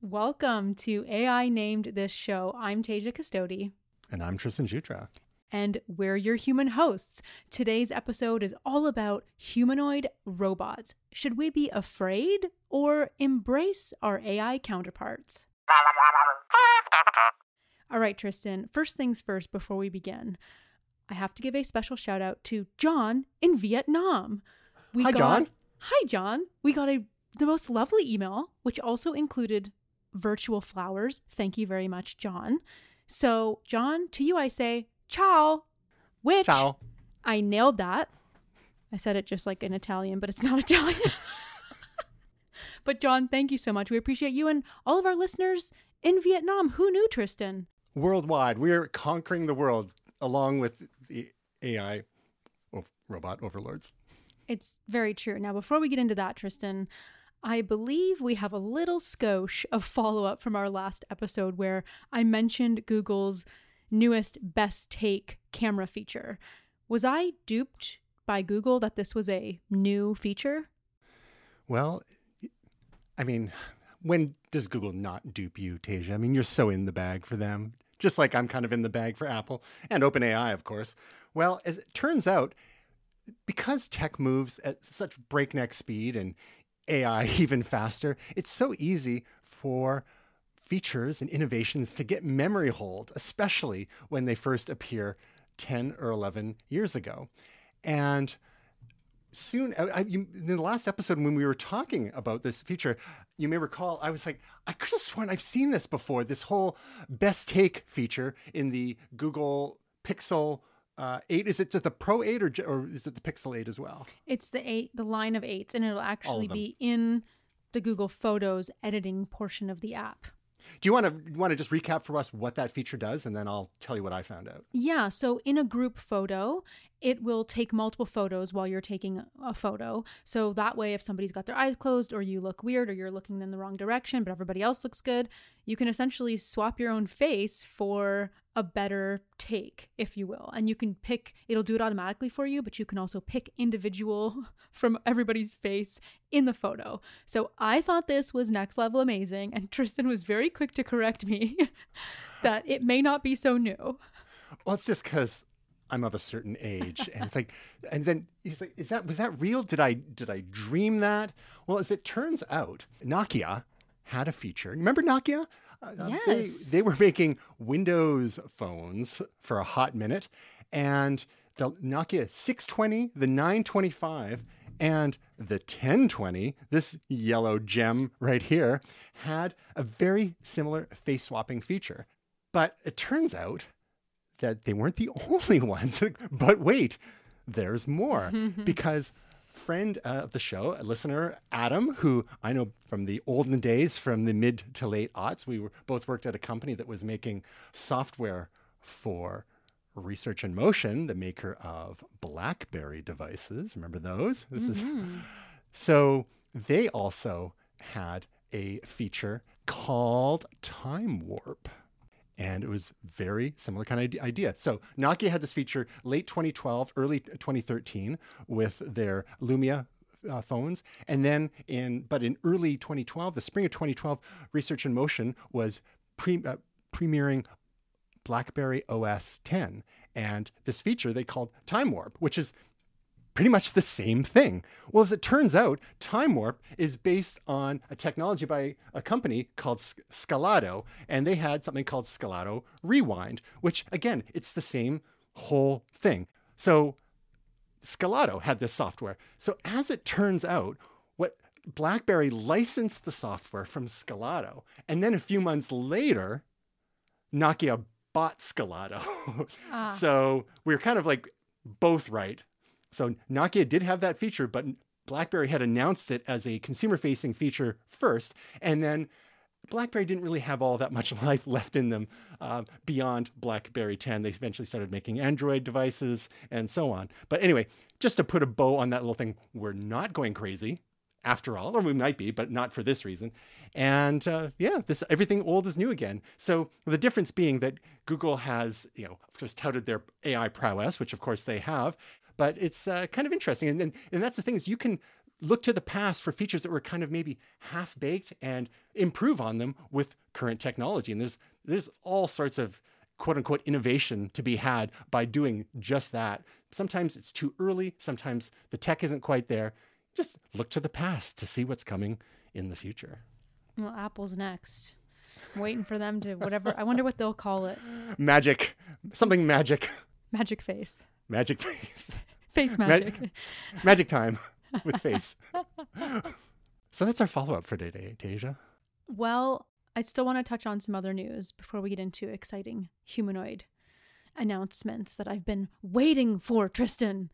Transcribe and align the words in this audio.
Welcome 0.00 0.74
to 0.76 1.04
AI 1.08 1.48
Named 1.48 1.92
This 1.94 2.10
Show. 2.10 2.54
I'm 2.58 2.82
Tasia 2.82 3.14
Custode. 3.14 3.70
And 4.10 4.22
I'm 4.22 4.36
Tristan 4.36 4.66
Jutra. 4.66 5.06
And 5.52 5.78
we're 5.86 6.16
your 6.16 6.36
human 6.36 6.68
hosts. 6.68 7.22
Today's 7.50 7.92
episode 7.92 8.42
is 8.42 8.54
all 8.64 8.86
about 8.86 9.24
humanoid 9.36 10.08
robots. 10.24 10.94
Should 11.12 11.36
we 11.36 11.50
be 11.50 11.70
afraid 11.70 12.48
or 12.68 13.10
embrace 13.18 13.92
our 14.02 14.20
AI 14.24 14.58
counterparts? 14.58 15.46
All 17.90 17.98
right, 17.98 18.16
Tristan, 18.16 18.68
first 18.72 18.96
things 18.96 19.20
first 19.20 19.52
before 19.52 19.76
we 19.76 19.88
begin. 19.88 20.38
I 21.08 21.14
have 21.14 21.34
to 21.34 21.42
give 21.42 21.54
a 21.54 21.62
special 21.62 21.94
shout 21.94 22.22
out 22.22 22.42
to 22.44 22.66
John 22.78 23.26
in 23.40 23.56
Vietnam. 23.56 24.42
We 24.94 25.02
Hi, 25.04 25.12
got, 25.12 25.18
John. 25.18 25.46
Hi, 25.78 26.06
John. 26.06 26.42
We 26.62 26.72
got 26.72 26.88
a 26.88 27.02
the 27.38 27.46
most 27.46 27.70
lovely 27.70 28.10
email, 28.12 28.50
which 28.62 28.78
also 28.78 29.12
included 29.12 29.72
virtual 30.12 30.60
flowers. 30.60 31.22
Thank 31.30 31.56
you 31.56 31.66
very 31.66 31.88
much, 31.88 32.18
John. 32.18 32.58
So, 33.06 33.60
John, 33.64 34.08
to 34.10 34.24
you 34.24 34.36
I 34.36 34.48
say 34.48 34.86
ciao, 35.08 35.64
which 36.22 36.46
Ciao. 36.46 36.76
I 37.24 37.40
nailed 37.40 37.78
that. 37.78 38.10
I 38.92 38.96
said 38.98 39.16
it 39.16 39.26
just 39.26 39.46
like 39.46 39.62
in 39.62 39.72
Italian, 39.72 40.18
but 40.18 40.28
it's 40.28 40.42
not 40.42 40.58
Italian. 40.70 41.00
but 42.84 43.00
John, 43.00 43.28
thank 43.28 43.50
you 43.50 43.58
so 43.58 43.72
much. 43.72 43.90
We 43.90 43.96
appreciate 43.96 44.32
you 44.32 44.48
and 44.48 44.62
all 44.84 44.98
of 44.98 45.06
our 45.06 45.16
listeners 45.16 45.72
in 46.02 46.20
Vietnam. 46.22 46.70
Who 46.70 46.90
knew, 46.90 47.08
Tristan? 47.08 47.66
Worldwide, 47.94 48.58
we're 48.58 48.86
conquering 48.88 49.46
the 49.46 49.54
world 49.54 49.94
along 50.20 50.58
with 50.60 50.82
the 51.08 51.30
AI 51.62 52.02
of 52.72 52.90
robot 53.08 53.42
overlords. 53.42 53.92
It's 54.48 54.76
very 54.88 55.14
true. 55.14 55.38
Now, 55.38 55.52
before 55.52 55.80
we 55.80 55.88
get 55.88 55.98
into 55.98 56.14
that, 56.14 56.36
Tristan, 56.36 56.88
I 57.42 57.60
believe 57.60 58.20
we 58.20 58.36
have 58.36 58.52
a 58.52 58.58
little 58.58 59.00
skosh 59.00 59.64
of 59.72 59.84
follow 59.84 60.24
up 60.24 60.40
from 60.40 60.54
our 60.54 60.70
last 60.70 61.04
episode 61.10 61.58
where 61.58 61.84
I 62.12 62.22
mentioned 62.22 62.86
Google's 62.86 63.44
newest 63.90 64.38
best 64.42 64.90
take 64.90 65.38
camera 65.50 65.86
feature. 65.86 66.38
Was 66.88 67.04
I 67.04 67.32
duped 67.46 67.98
by 68.26 68.42
Google 68.42 68.78
that 68.80 68.96
this 68.96 69.14
was 69.14 69.28
a 69.28 69.60
new 69.70 70.14
feature? 70.14 70.68
Well, 71.66 72.02
I 73.18 73.24
mean, 73.24 73.52
when 74.02 74.34
does 74.50 74.68
Google 74.68 74.92
not 74.92 75.34
dupe 75.34 75.58
you, 75.58 75.78
Tasia? 75.78 76.14
I 76.14 76.16
mean, 76.16 76.34
you're 76.34 76.42
so 76.42 76.68
in 76.68 76.84
the 76.84 76.92
bag 76.92 77.26
for 77.26 77.36
them, 77.36 77.74
just 77.98 78.18
like 78.18 78.34
I'm 78.34 78.48
kind 78.48 78.64
of 78.64 78.72
in 78.72 78.82
the 78.82 78.88
bag 78.88 79.16
for 79.16 79.26
Apple 79.26 79.62
and 79.90 80.02
OpenAI, 80.02 80.52
of 80.52 80.64
course. 80.64 80.94
Well, 81.34 81.60
as 81.64 81.78
it 81.78 81.94
turns 81.94 82.26
out, 82.26 82.54
because 83.46 83.88
tech 83.88 84.18
moves 84.18 84.58
at 84.60 84.84
such 84.84 85.16
breakneck 85.28 85.74
speed 85.74 86.16
and 86.16 86.34
AI 86.88 87.24
even 87.38 87.62
faster, 87.62 88.16
it's 88.36 88.50
so 88.50 88.74
easy 88.78 89.24
for 89.40 90.04
features 90.54 91.20
and 91.20 91.28
innovations 91.30 91.94
to 91.94 92.04
get 92.04 92.24
memory 92.24 92.70
hold, 92.70 93.12
especially 93.14 93.88
when 94.08 94.24
they 94.24 94.34
first 94.34 94.70
appear 94.70 95.16
10 95.58 95.94
or 96.00 96.10
11 96.10 96.56
years 96.68 96.94
ago. 96.94 97.28
And 97.84 98.34
soon, 99.32 99.74
I, 99.78 100.00
you, 100.00 100.26
in 100.34 100.46
the 100.46 100.62
last 100.62 100.88
episode 100.88 101.18
when 101.18 101.34
we 101.34 101.44
were 101.44 101.54
talking 101.54 102.10
about 102.14 102.42
this 102.42 102.62
feature, 102.62 102.96
you 103.36 103.48
may 103.48 103.58
recall 103.58 103.98
I 104.02 104.10
was 104.10 104.24
like, 104.26 104.40
I 104.66 104.72
could 104.72 104.90
have 104.90 105.00
sworn 105.00 105.30
I've 105.30 105.42
seen 105.42 105.70
this 105.70 105.86
before. 105.86 106.24
This 106.24 106.42
whole 106.42 106.76
best 107.08 107.48
take 107.48 107.84
feature 107.86 108.34
in 108.54 108.70
the 108.70 108.96
Google 109.16 109.78
Pixel 110.04 110.60
uh, 110.98 111.20
8 111.30 111.46
is 111.48 111.58
it 111.60 111.70
just 111.70 111.84
the 111.84 111.90
pro 111.90 112.22
8 112.22 112.42
or, 112.42 112.52
or 112.66 112.88
is 112.88 113.06
it 113.06 113.14
the 113.14 113.20
pixel 113.20 113.58
8 113.58 113.66
as 113.68 113.80
well 113.80 114.06
It's 114.26 114.50
the 114.50 114.68
eight, 114.68 114.90
the 114.94 115.04
line 115.04 115.34
of 115.36 115.44
eights, 115.44 115.74
and 115.74 115.84
it'll 115.84 116.00
actually 116.00 116.48
be 116.48 116.76
in 116.78 117.22
the 117.72 117.80
Google 117.80 118.08
Photos 118.08 118.70
editing 118.82 119.24
portion 119.26 119.70
of 119.70 119.80
the 119.80 119.94
app. 119.94 120.26
do 120.80 120.88
you 120.88 120.92
want 120.92 121.06
to 121.06 121.38
want 121.38 121.50
to 121.50 121.56
just 121.56 121.70
recap 121.70 122.02
for 122.02 122.16
us 122.18 122.32
what 122.32 122.54
that 122.56 122.70
feature 122.70 122.96
does 122.98 123.26
and 123.26 123.34
then 123.34 123.48
i'll 123.48 123.70
tell 123.80 123.96
you 123.96 124.02
what 124.02 124.12
i 124.12 124.22
found 124.22 124.48
out 124.48 124.64
Yeah, 124.72 125.08
so 125.08 125.40
in 125.44 125.58
a 125.58 125.64
group 125.64 125.98
photo, 125.98 126.62
it 127.00 127.20
will 127.22 127.44
take 127.44 127.72
multiple 127.72 128.06
photos 128.06 128.52
while 128.52 128.66
you're 128.68 128.80
taking 128.80 129.24
a 129.42 129.52
photo. 129.54 130.04
So 130.22 130.52
that 130.52 130.76
way, 130.76 130.94
if 130.94 131.02
somebody's 131.02 131.32
got 131.32 131.46
their 131.46 131.56
eyes 131.56 131.74
closed, 131.74 132.12
or 132.12 132.22
you 132.22 132.40
look 132.40 132.62
weird, 132.62 132.88
or 132.88 132.92
you're 132.92 133.10
looking 133.10 133.42
in 133.42 133.50
the 133.50 133.58
wrong 133.58 133.76
direction, 133.76 134.22
but 134.22 134.30
everybody 134.30 134.62
else 134.62 134.84
looks 134.84 135.00
good, 135.00 135.28
you 135.64 135.76
can 135.76 135.88
essentially 135.88 136.36
swap 136.36 136.78
your 136.80 136.90
own 136.90 137.06
face 137.06 137.62
for 137.62 138.32
a 138.54 138.62
better 138.62 139.22
take, 139.38 139.88
if 139.96 140.16
you 140.16 140.26
will. 140.26 140.52
And 140.54 140.68
you 140.68 140.74
can 140.74 140.94
pick, 140.94 141.34
it'll 141.48 141.62
do 141.62 141.74
it 141.74 141.80
automatically 141.80 142.28
for 142.28 142.44
you, 142.46 142.62
but 142.62 142.78
you 142.78 142.84
can 142.84 142.98
also 142.98 143.20
pick 143.20 143.50
individual 143.56 144.44
from 144.70 144.98
everybody's 145.06 145.54
face 145.54 146.00
in 146.30 146.44
the 146.44 146.52
photo. 146.52 147.00
So 147.24 147.52
I 147.58 147.80
thought 147.80 148.08
this 148.08 148.34
was 148.34 148.50
next 148.50 148.76
level 148.76 149.00
amazing, 149.00 149.54
and 149.54 149.70
Tristan 149.70 150.06
was 150.06 150.24
very 150.24 150.50
quick 150.50 150.72
to 150.72 150.84
correct 150.84 151.24
me 151.24 151.56
that 152.42 152.64
it 152.66 152.82
may 152.82 153.00
not 153.00 153.22
be 153.22 153.34
so 153.34 153.56
new. 153.56 153.98
well 154.64 154.74
it's 154.74 154.84
just 154.84 155.04
because 155.04 155.44
i'm 155.90 156.04
of 156.04 156.14
a 156.14 156.18
certain 156.18 156.56
age 156.60 157.08
and 157.14 157.24
it's 157.24 157.34
like 157.34 157.52
and 157.92 158.04
then 158.04 158.26
he's 158.44 158.60
like 158.60 158.72
is 158.76 158.88
that 158.88 159.06
was 159.06 159.16
that 159.18 159.38
real 159.40 159.62
did 159.62 159.80
i 159.80 159.92
did 159.92 160.30
i 160.30 160.42
dream 160.50 160.98
that 161.00 161.32
well 161.66 161.78
as 161.78 161.90
it 161.90 162.04
turns 162.04 162.42
out 162.50 162.86
nokia 163.04 163.64
had 164.04 164.28
a 164.28 164.32
feature 164.32 164.70
remember 164.70 165.02
nokia 165.02 165.46
Uh, 165.82 165.86
uh, 165.98 166.08
Yes. 166.26 166.64
they, 166.66 166.78
they 166.78 166.82
were 166.82 166.96
making 167.00 167.38
windows 167.58 168.38
phones 168.48 169.20
for 169.40 169.58
a 169.58 169.64
hot 169.64 169.94
minute 169.94 170.28
and 170.72 171.24
the 171.56 171.70
nokia 171.72 172.30
620 172.30 173.10
the 173.14 173.26
925 173.26 174.44
and 174.80 175.18
the 175.38 175.56
1020 175.56 176.54
this 176.70 176.98
yellow 177.08 177.58
gem 177.58 178.10
right 178.20 178.44
here 178.44 178.80
had 179.24 179.54
a 179.76 179.82
very 179.82 180.34
similar 180.42 180.88
face 180.94 181.24
swapping 181.24 181.60
feature 181.60 182.06
but 182.52 182.76
it 182.84 182.96
turns 182.96 183.34
out 183.34 183.66
that 184.38 184.64
they 184.64 184.72
weren't 184.72 184.96
the 184.96 185.08
only 185.30 185.60
ones. 185.60 186.02
but 186.30 186.58
wait, 186.58 186.98
there's 187.46 187.86
more 187.86 188.32
because 188.64 189.12
friend 189.52 189.98
uh, 190.04 190.08
of 190.24 190.32
the 190.32 190.38
show, 190.38 190.76
a 190.78 190.82
listener, 190.82 191.38
Adam, 191.50 191.94
who 191.96 192.26
I 192.42 192.52
know 192.52 192.72
from 192.86 193.04
the 193.04 193.22
olden 193.26 193.60
days, 193.60 193.98
from 193.98 194.24
the 194.24 194.34
mid 194.34 194.62
to 194.74 194.86
late 194.86 195.12
aughts, 195.12 195.46
we 195.46 195.58
were 195.58 195.72
both 195.86 196.08
worked 196.08 196.26
at 196.26 196.34
a 196.34 196.38
company 196.38 196.74
that 196.74 196.88
was 196.88 197.04
making 197.04 197.44
software 197.72 198.48
for 198.80 199.44
Research 199.94 200.42
in 200.42 200.54
Motion, 200.54 201.06
the 201.06 201.14
maker 201.14 201.56
of 201.60 202.02
BlackBerry 202.20 203.02
devices. 203.02 203.76
Remember 203.76 203.98
those? 203.98 204.46
This 204.50 204.66
is 204.66 204.84
so 205.72 206.26
they 206.54 206.88
also 206.88 207.52
had 207.78 208.26
a 208.52 208.78
feature 208.80 209.42
called 209.66 210.46
Time 210.62 211.26
Warp. 211.26 211.68
And 212.38 212.64
it 212.64 212.70
was 212.70 212.94
very 213.04 213.52
similar 213.56 213.84
kind 213.84 214.14
of 214.14 214.20
idea. 214.22 214.54
So 214.56 214.80
Nokia 214.98 215.28
had 215.28 215.40
this 215.40 215.52
feature 215.52 215.86
late 216.02 216.26
2012, 216.26 216.92
early 216.96 217.20
2013 217.20 218.18
with 218.48 218.82
their 218.86 219.24
Lumia 219.40 219.86
uh, 220.28 220.40
phones. 220.40 220.82
And 221.08 221.24
then 221.24 221.50
in, 221.68 222.02
but 222.02 222.22
in 222.22 222.36
early 222.44 222.76
2012, 222.76 223.34
the 223.34 223.40
spring 223.40 223.64
of 223.64 223.70
2012, 223.70 224.18
Research 224.52 224.86
in 224.86 224.94
Motion 224.94 225.36
was 225.52 225.82
pre, 226.16 226.42
uh, 226.44 226.56
premiering 226.92 227.44
BlackBerry 228.24 228.82
OS 228.88 229.40
10. 229.44 229.82
And 230.14 230.50
this 230.64 230.80
feature 230.80 231.12
they 231.12 231.24
called 231.24 231.50
Time 231.66 231.90
Warp, 231.90 232.16
which 232.18 232.38
is 232.38 232.52
pretty 233.34 233.50
much 233.50 233.72
the 233.72 233.82
same 233.82 234.22
thing. 234.22 234.64
Well, 234.90 235.02
as 235.02 235.12
it 235.12 235.22
turns 235.22 235.54
out, 235.54 235.80
Time 236.00 236.34
Warp 236.34 236.60
is 236.76 236.96
based 236.96 237.40
on 237.46 237.80
a 237.90 237.96
technology 237.96 238.46
by 238.46 238.76
a 238.92 239.02
company 239.02 239.48
called 239.56 239.78
Scalado, 239.78 240.84
and 241.08 241.26
they 241.26 241.36
had 241.36 241.64
something 241.64 241.84
called 241.84 242.04
Scalado 242.04 242.62
Rewind, 242.82 243.40
which 243.60 243.84
again, 243.90 244.24
it's 244.34 244.52
the 244.52 244.60
same 244.60 245.00
whole 245.34 245.84
thing. 245.92 246.26
So 246.56 246.96
Scalado 247.82 248.42
had 248.42 248.60
this 248.60 248.72
software. 248.72 249.16
So 249.38 249.56
as 249.64 249.90
it 249.90 250.04
turns 250.04 250.44
out, 250.44 250.76
what 251.16 251.36
BlackBerry 251.66 252.30
licensed 252.30 253.04
the 253.04 253.12
software 253.12 253.64
from 253.64 253.86
Scalado, 253.86 254.62
and 254.88 255.02
then 255.02 255.14
a 255.14 255.18
few 255.18 255.40
months 255.40 255.72
later, 255.72 256.42
Nokia 257.34 257.84
bought 258.12 258.38
Scalado. 258.38 259.00
Ah. 259.70 259.90
so 259.90 260.44
we 260.64 260.74
we're 260.74 260.78
kind 260.78 260.98
of 260.98 261.06
like 261.06 261.28
both 261.64 262.08
right 262.08 262.44
so 262.92 263.14
Nokia 263.30 263.68
did 263.68 263.82
have 263.82 264.00
that 264.00 264.18
feature, 264.18 264.46
but 264.46 264.66
BlackBerry 265.06 265.48
had 265.48 265.62
announced 265.62 266.10
it 266.10 266.22
as 266.28 266.46
a 266.46 266.58
consumer 266.60 266.96
facing 266.96 267.34
feature 267.34 267.78
first. 267.86 268.34
And 268.60 268.82
then 268.82 269.08
BlackBerry 269.70 270.04
didn't 270.04 270.24
really 270.24 270.40
have 270.40 270.62
all 270.62 270.78
that 270.78 270.92
much 270.92 271.12
life 271.22 271.46
left 271.46 271.74
in 271.74 271.88
them 271.88 272.08
uh, 272.40 272.62
beyond 272.86 273.30
BlackBerry 273.36 273.96
10. 273.96 274.22
They 274.22 274.28
eventually 274.28 274.66
started 274.66 274.90
making 274.90 275.20
Android 275.20 275.64
devices 275.64 276.28
and 276.50 276.68
so 276.68 276.90
on. 276.90 277.08
But 277.28 277.42
anyway, 277.42 277.66
just 277.98 278.16
to 278.18 278.24
put 278.24 278.42
a 278.42 278.46
bow 278.46 278.76
on 278.76 278.90
that 278.90 279.02
little 279.02 279.14
thing, 279.14 279.36
we're 279.54 279.72
not 279.72 280.12
going 280.12 280.34
crazy 280.34 280.80
after 281.24 281.56
all, 281.56 281.76
or 281.76 281.80
we 281.80 281.92
might 281.92 282.18
be, 282.18 282.30
but 282.30 282.50
not 282.50 282.72
for 282.72 282.82
this 282.82 283.04
reason. 283.04 283.30
And 283.74 284.26
uh, 284.26 284.48
yeah, 284.58 284.80
this 284.86 285.04
everything 285.08 285.42
old 285.42 285.66
is 285.66 285.78
new 285.78 285.90
again. 285.90 286.20
So 286.36 286.70
the 286.84 286.98
difference 286.98 287.30
being 287.30 287.60
that 287.60 287.78
Google 288.06 288.38
has, 288.38 288.86
you 288.94 289.06
know, 289.06 289.18
just 289.38 289.56
touted 289.56 289.86
their 289.86 290.02
AI 290.24 290.48
prowess, 290.48 290.98
which 290.98 291.12
of 291.12 291.20
course 291.20 291.44
they 291.44 291.60
have, 291.60 291.96
but 292.36 292.56
it's 292.58 292.88
uh, 292.88 293.06
kind 293.08 293.26
of 293.26 293.32
interesting. 293.32 293.68
And, 293.68 293.80
and, 293.80 293.92
and 294.10 294.22
that's 294.22 294.36
the 294.36 294.42
thing 294.42 294.56
is 294.56 294.68
you 294.68 294.76
can 294.76 294.98
look 295.40 295.62
to 295.62 295.72
the 295.72 295.80
past 295.80 296.22
for 296.22 296.32
features 296.32 296.62
that 296.62 296.70
were 296.70 296.80
kind 296.80 297.02
of 297.02 297.10
maybe 297.10 297.38
half 297.58 297.98
baked 297.98 298.32
and 298.40 298.70
improve 298.94 299.40
on 299.40 299.58
them 299.58 299.74
with 299.90 300.16
current 300.32 300.60
technology. 300.60 301.12
And 301.12 301.20
there's 301.20 301.38
there's 301.64 301.88
all 302.02 302.28
sorts 302.28 302.58
of 302.58 302.80
quote 303.18 303.36
unquote 303.36 303.62
innovation 303.66 304.30
to 304.34 304.42
be 304.42 304.56
had 304.56 304.90
by 305.10 305.24
doing 305.24 305.66
just 305.78 306.12
that. 306.12 306.42
Sometimes 306.70 307.16
it's 307.16 307.32
too 307.32 307.54
early, 307.58 307.94
sometimes 307.98 308.50
the 308.70 308.78
tech 308.78 309.04
isn't 309.04 309.20
quite 309.20 309.48
there. 309.48 309.74
Just 310.14 310.38
look 310.54 310.70
to 310.70 310.80
the 310.80 310.88
past 310.88 311.38
to 311.38 311.46
see 311.46 311.64
what's 311.64 311.84
coming 311.84 312.18
in 312.54 312.68
the 312.68 312.76
future. 312.76 313.20
Well, 313.78 313.94
Apple's 313.96 314.36
next. 314.36 314.96
I'm 315.54 315.62
waiting 315.62 315.84
for 315.84 315.98
them 315.98 316.20
to 316.20 316.34
whatever. 316.34 316.74
I 316.76 316.84
wonder 316.84 317.02
what 317.02 317.16
they'll 317.16 317.32
call 317.32 317.66
it. 317.66 317.78
Magic. 318.18 318.76
Something 319.12 319.46
magic. 319.46 319.88
Magic 320.30 320.60
face. 320.60 321.00
Magic 321.32 321.62
face. 321.62 322.10
face 322.52 322.76
magic. 322.76 323.18
Ma- 323.18 323.28
magic 323.84 324.06
time 324.06 324.38
with 324.84 325.00
face. 325.00 325.34
so 326.90 327.06
that's 327.06 327.22
our 327.22 327.26
follow 327.26 327.54
up 327.54 327.66
for 327.66 327.78
today, 327.78 328.14
Tasia. 328.18 328.56
Well, 329.08 329.66
I 329.96 330.02
still 330.02 330.26
want 330.26 330.36
to 330.36 330.42
touch 330.42 330.66
on 330.66 330.78
some 330.80 330.94
other 330.94 331.14
news 331.14 331.50
before 331.50 331.80
we 331.80 331.88
get 331.88 331.98
into 331.98 332.28
exciting 332.28 332.90
humanoid 333.02 333.64
announcements 334.36 335.14
that 335.14 335.26
I've 335.26 335.46
been 335.46 335.68
waiting 335.82 336.38
for, 336.38 336.68
Tristan. 336.68 337.30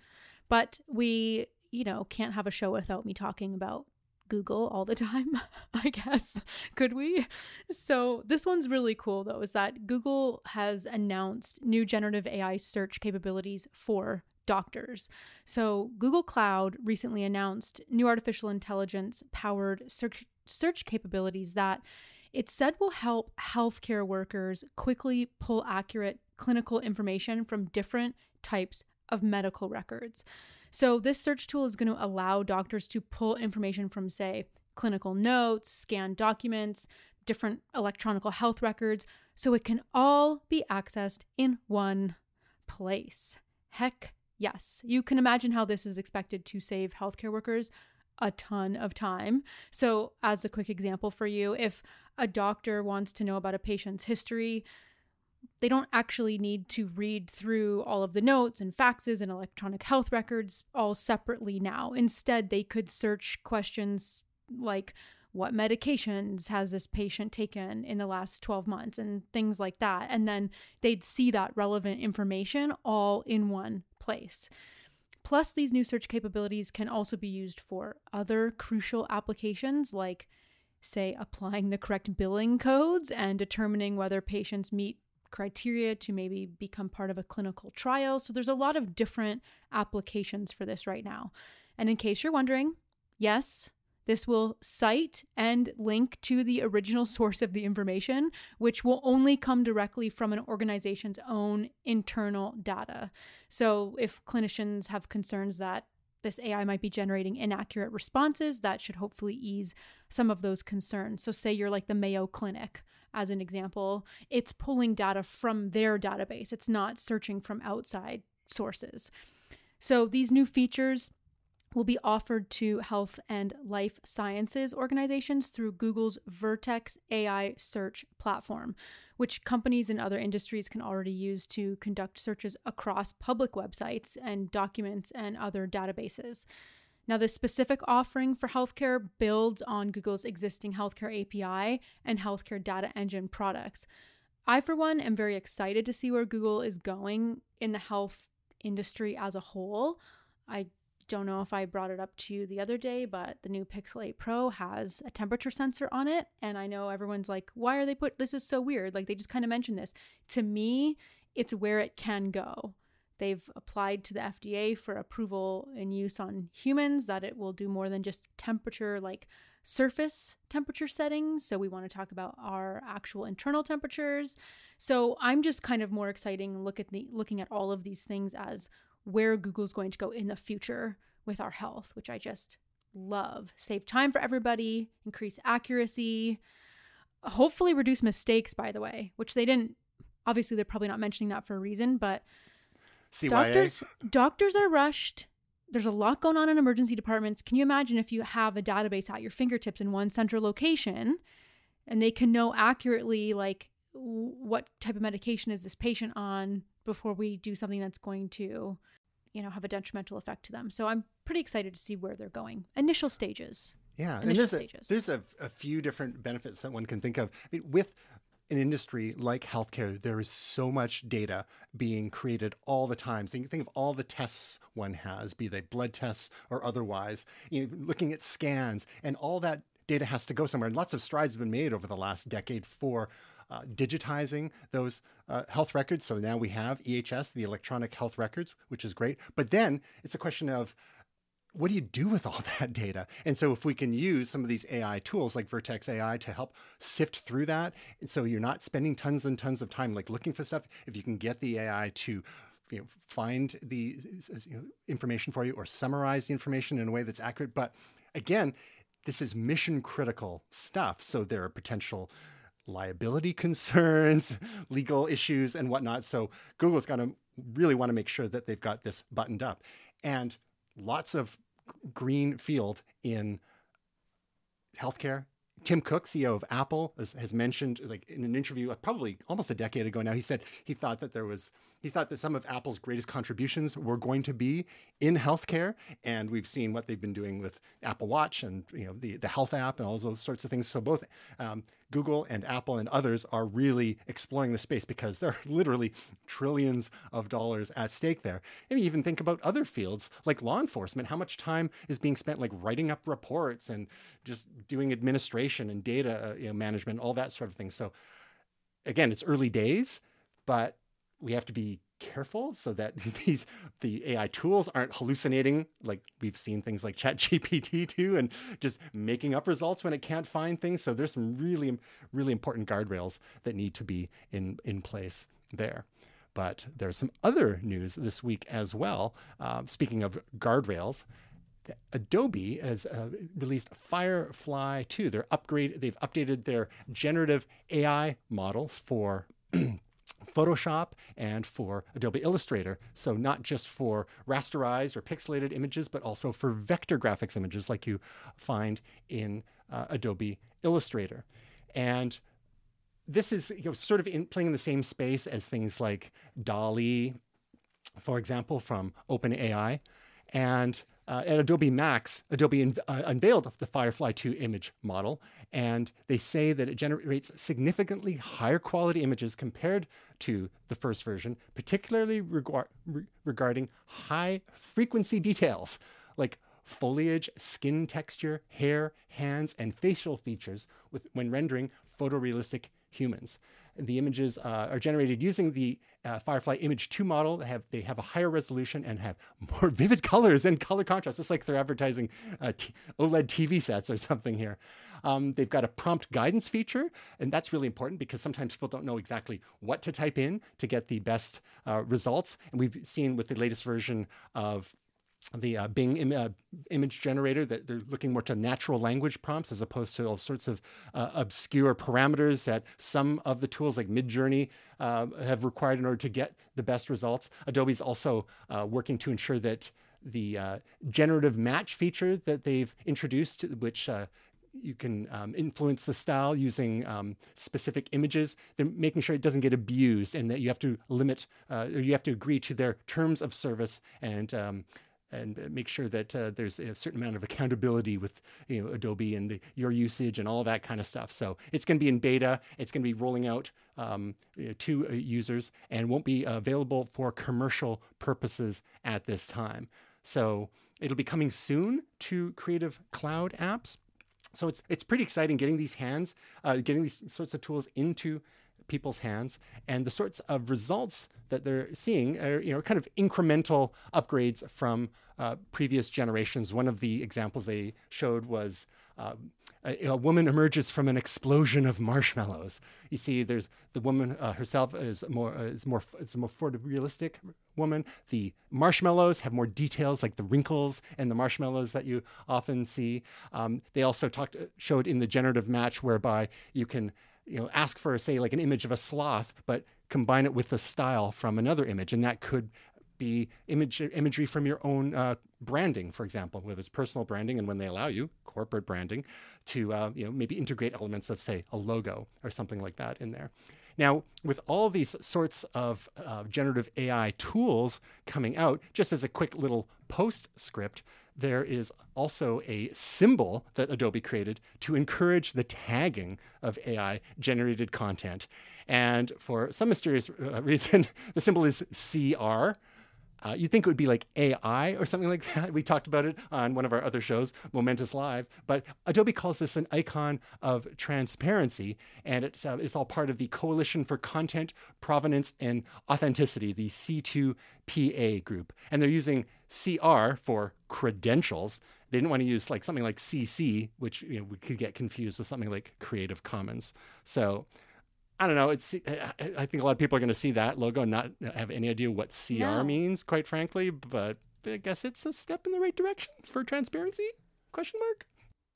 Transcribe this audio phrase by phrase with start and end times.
[0.49, 3.87] But we, you know, can't have a show without me talking about
[4.29, 5.31] Google all the time,
[5.75, 6.43] I guess.
[6.75, 7.27] Could we?
[7.71, 13.01] So, this one's really cool though, is that Google has announced new generative AI search
[13.01, 15.09] capabilities for doctors.
[15.45, 21.81] So, Google Cloud recently announced new artificial intelligence powered search, search capabilities that
[22.33, 29.23] it said will help healthcare workers quickly pull accurate clinical information from different types of
[29.23, 30.25] medical records.
[30.71, 35.15] So, this search tool is going to allow doctors to pull information from, say, clinical
[35.15, 36.87] notes, scanned documents,
[37.27, 42.17] different electronic health records, so it can all be accessed in one
[42.67, 43.37] place.
[43.71, 44.81] Heck yes.
[44.85, 47.71] You can imagine how this is expected to save healthcare workers
[48.21, 49.43] a ton of time.
[49.71, 51.83] So, as a quick example for you, if
[52.17, 54.65] a doctor wants to know about a patient's history,
[55.61, 59.83] they don't actually need to read through all of the notes and faxes and electronic
[59.83, 61.93] health records all separately now.
[61.93, 64.23] Instead, they could search questions
[64.57, 64.95] like
[65.33, 70.09] what medications has this patient taken in the last 12 months and things like that.
[70.11, 70.51] And then
[70.81, 74.49] they'd see that relevant information all in one place.
[75.25, 80.27] Plus, these new search capabilities can also be used for other crucial applications like,
[80.81, 84.99] say, applying the correct billing codes and determining whether patients meet
[85.31, 88.19] criteria to maybe become part of a clinical trial.
[88.19, 89.43] So there's a lot of different
[89.73, 91.33] applications for this right now.
[91.77, 92.75] And in case you're wondering,
[93.19, 93.71] yes,
[94.07, 99.37] this will cite and link to the original source of the information, which will only
[99.37, 103.11] come directly from an organization's own internal data.
[103.49, 105.85] So if clinicians have concerns that
[106.23, 109.75] this AI might be generating inaccurate responses, that should hopefully ease
[110.09, 111.23] some of those concerns.
[111.23, 112.83] So, say you're like the Mayo Clinic
[113.19, 116.53] as an example, it's pulling data from their database.
[116.53, 119.11] It's not searching from outside sources.
[119.81, 121.11] So these new features
[121.75, 128.77] will be offered to health and life sciences organizations through Google's Vertex AI search platform,
[129.17, 134.51] which companies in other industries can already use to conduct searches across public websites and
[134.53, 136.45] documents and other databases.
[137.09, 142.93] Now, this specific offering for healthcare builds on Google's existing healthcare API and healthcare data
[142.95, 143.87] engine products.
[144.47, 148.29] I, for one, am very excited to see where Google is going in the health
[148.63, 149.99] industry as a whole.
[150.47, 150.67] I
[151.09, 153.65] don't know if I brought it up to you the other day, but the new
[153.65, 156.27] Pixel 8 Pro has a temperature sensor on it.
[156.43, 158.95] And I know everyone's like, why are they put this is so weird?
[158.95, 159.95] Like they just kind of mentioned this.
[160.31, 160.99] To me,
[161.35, 162.75] it's where it can go.
[163.19, 167.69] They've applied to the FDA for approval and use on humans that it will do
[167.69, 169.27] more than just temperature, like
[169.63, 171.45] surface temperature settings.
[171.45, 174.37] So, we want to talk about our actual internal temperatures.
[174.79, 178.03] So I'm just kind of more exciting look at the looking at all of these
[178.03, 178.69] things as
[179.05, 180.97] where Google's going to go in the future
[181.27, 182.59] with our health, which I just
[182.95, 183.53] love.
[183.57, 186.41] Save time for everybody, increase accuracy,
[187.23, 189.73] hopefully reduce mistakes, by the way, which they didn't
[190.27, 192.23] obviously they're probably not mentioning that for a reason, but
[193.13, 193.31] CYA.
[193.31, 195.27] doctors doctors are rushed.
[195.71, 197.43] There's a lot going on in emergency departments.
[197.43, 201.19] Can you imagine if you have a database at your fingertips in one central location
[201.87, 207.13] and they can know accurately like what type of medication is this patient on before
[207.13, 208.79] we do something that's going to
[209.33, 210.71] you know have a detrimental effect to them.
[210.71, 212.65] So I'm pretty excited to see where they're going.
[212.77, 213.77] Initial stages.
[213.97, 214.89] Yeah, and initial there's a, stages.
[214.89, 217.31] there's a, a few different benefits that one can think of.
[217.45, 217.93] I mean, with
[218.51, 221.45] an industry like healthcare, there is so much data
[221.77, 223.27] being created all the time.
[223.27, 227.27] Think, think of all the tests one has, be they blood tests or otherwise.
[227.51, 230.69] You know, looking at scans, and all that data has to go somewhere.
[230.69, 233.09] And lots of strides have been made over the last decade for
[233.51, 236.05] uh, digitizing those uh, health records.
[236.05, 239.19] So now we have EHS, the electronic health records, which is great.
[239.37, 240.75] But then it's a question of
[241.53, 243.07] what do you do with all that data?
[243.25, 246.33] And so if we can use some of these AI tools like Vertex AI to
[246.33, 250.11] help sift through that, and so you're not spending tons and tons of time like
[250.11, 252.23] looking for stuff, if you can get the AI to
[252.71, 253.99] you know, find the
[254.47, 257.55] you know, information for you or summarize the information in a way that's accurate.
[257.55, 257.75] But
[258.15, 258.55] again,
[259.07, 261.03] this is mission critical stuff.
[261.03, 262.11] So there are potential
[262.67, 264.39] liability concerns,
[264.69, 266.05] legal issues, and whatnot.
[266.05, 267.15] So Google's got to
[267.55, 269.63] really want to make sure that they've got this buttoned up.
[270.05, 270.37] And
[270.79, 271.39] lots of
[271.93, 273.41] green field in
[274.79, 275.27] healthcare.
[275.65, 279.51] Tim Cook, CEO of Apple, has, has, mentioned, like in an interview, uh, probably almost
[279.51, 282.35] a decade ago now, he said he thought that there was, he thought that some
[282.35, 284.67] of Apple's greatest contributions were going to be
[285.01, 288.93] in healthcare, and we've seen what they've been doing with Apple Watch and you know
[288.93, 290.67] the the health app and all those sorts of things.
[290.67, 291.05] So both
[291.39, 295.93] um, Google and Apple and others are really exploring the space because there are literally
[296.27, 298.43] trillions of dollars at stake there.
[298.71, 301.09] And even think about other fields like law enforcement.
[301.09, 303.87] How much time is being spent like writing up reports and
[304.25, 307.71] just doing administration and data uh, you know, management, all that sort of thing.
[307.71, 307.93] So
[308.85, 310.01] again, it's early days,
[310.47, 310.77] but
[311.21, 312.95] we have to be careful so that
[313.25, 313.47] these
[313.81, 319.35] the AI tools aren't hallucinating like we've seen things like ChatGPT do and just making
[319.35, 320.83] up results when it can't find things.
[320.83, 321.79] So there's some really
[322.13, 325.85] really important guardrails that need to be in in place there.
[326.35, 329.15] But there's some other news this week as well.
[329.41, 331.03] Uh, speaking of guardrails,
[331.93, 335.11] Adobe has uh, released Firefly 2.
[335.11, 335.81] They're upgrade.
[335.81, 339.27] They've updated their generative AI models for
[340.27, 342.79] Photoshop and for Adobe Illustrator.
[342.93, 347.87] So, not just for rasterized or pixelated images, but also for vector graphics images like
[347.87, 348.01] you
[348.37, 351.25] find in uh, Adobe Illustrator.
[351.75, 352.19] And
[353.07, 356.13] this is you know, sort of in, playing in the same space as things like
[356.41, 357.15] DALL-E,
[357.99, 359.81] for example, from OpenAI.
[360.33, 365.21] And uh, at Adobe Max, Adobe un- uh, unveiled the Firefly 2 image model,
[365.53, 369.87] and they say that it generates significantly higher quality images compared
[370.21, 372.43] to the first version, particularly re-
[373.25, 375.79] regarding high frequency details
[376.19, 383.39] like foliage, skin texture, hair, hands, and facial features with, when rendering photorealistic humans.
[383.79, 387.37] The images uh, are generated using the uh, Firefly Image 2 model.
[387.37, 389.19] They have, they have a higher resolution and have
[389.61, 391.19] more vivid colors and color contrast.
[391.19, 392.09] It's like they're advertising
[392.41, 394.59] uh, t- OLED TV sets or something here.
[395.05, 398.85] Um, they've got a prompt guidance feature, and that's really important because sometimes people don't
[398.85, 402.37] know exactly what to type in to get the best uh, results.
[402.51, 404.75] And we've seen with the latest version of
[405.37, 406.29] the uh, Bing Im- uh,
[406.71, 410.49] image generator that they're looking more to natural language prompts as opposed to all sorts
[410.49, 410.63] of
[410.95, 414.49] uh, obscure parameters that some of the tools like Midjourney
[414.81, 417.29] uh, have required in order to get the best results.
[417.47, 419.71] Adobe's also uh, working to ensure that
[420.03, 420.59] the uh,
[420.89, 423.91] generative match feature that they've introduced, which
[424.63, 428.37] you can um, influence the style using um, specific images.
[428.57, 431.81] They're making sure it doesn't get abused, and that you have to limit uh, or
[431.81, 434.65] you have to agree to their terms of service and um,
[435.13, 439.15] and make sure that uh, there's a certain amount of accountability with you know Adobe
[439.15, 441.11] and the, your usage and all that kind of stuff.
[441.13, 442.41] So it's going to be in beta.
[442.59, 446.25] It's going to be rolling out um, you know, to uh, users and won't be
[446.25, 449.69] available for commercial purposes at this time.
[450.03, 450.49] So
[450.81, 453.79] it'll be coming soon to Creative Cloud apps.
[454.35, 458.21] So it's it's pretty exciting getting these hands, uh, getting these sorts of tools into
[458.69, 462.89] people's hands, and the sorts of results that they're seeing are you know kind of
[462.97, 466.55] incremental upgrades from uh, previous generations.
[466.55, 468.67] One of the examples they showed was.
[468.97, 469.13] Uh,
[469.65, 472.61] a, a, woman emerges from an explosion of marshmallows.
[472.91, 476.29] You see, there's the woman uh, herself is more uh, is more it's a more
[476.29, 477.15] photorealistic
[477.57, 477.85] woman.
[478.09, 483.03] The marshmallows have more details, like the wrinkles and the marshmallows that you often see.
[483.33, 486.93] Um, they also talked uh, showed in the generative match whereby you can
[487.29, 490.49] you know ask for say like an image of a sloth, but combine it with
[490.49, 492.51] the style from another image, and that could
[492.99, 497.47] be image imagery from your own uh, branding, for example, whether it's personal branding and
[497.47, 499.05] when they allow you, corporate branding,
[499.47, 502.99] to uh, you know maybe integrate elements of say a logo or something like that
[503.01, 503.31] in there.
[503.79, 509.09] Now, with all these sorts of uh, generative AI tools coming out, just as a
[509.09, 510.83] quick little postscript,
[511.19, 517.73] there is also a symbol that Adobe created to encourage the tagging of AI generated
[517.73, 518.29] content.
[518.69, 522.53] And for some mysterious uh, reason, the symbol is CR,
[523.25, 525.53] uh, you'd think it would be like AI or something like that.
[525.53, 528.27] We talked about it on one of our other shows, Momentous Live.
[528.47, 533.19] But Adobe calls this an icon of transparency, and it's, uh, it's all part of
[533.19, 538.53] the Coalition for Content, Provenance, and Authenticity, the C2PA group.
[538.71, 541.61] And they're using CR for credentials.
[541.91, 544.75] They didn't want to use like something like CC, which you know, we could get
[544.75, 546.73] confused with something like Creative Commons.
[547.05, 547.47] So
[548.21, 548.51] I don't know.
[548.51, 551.11] It's I think a lot of people are going to see that logo and not
[551.35, 552.65] have any idea what CR no.
[552.65, 553.71] means, quite frankly.
[553.71, 557.09] But I guess it's a step in the right direction for transparency?
[557.53, 558.07] Question mark.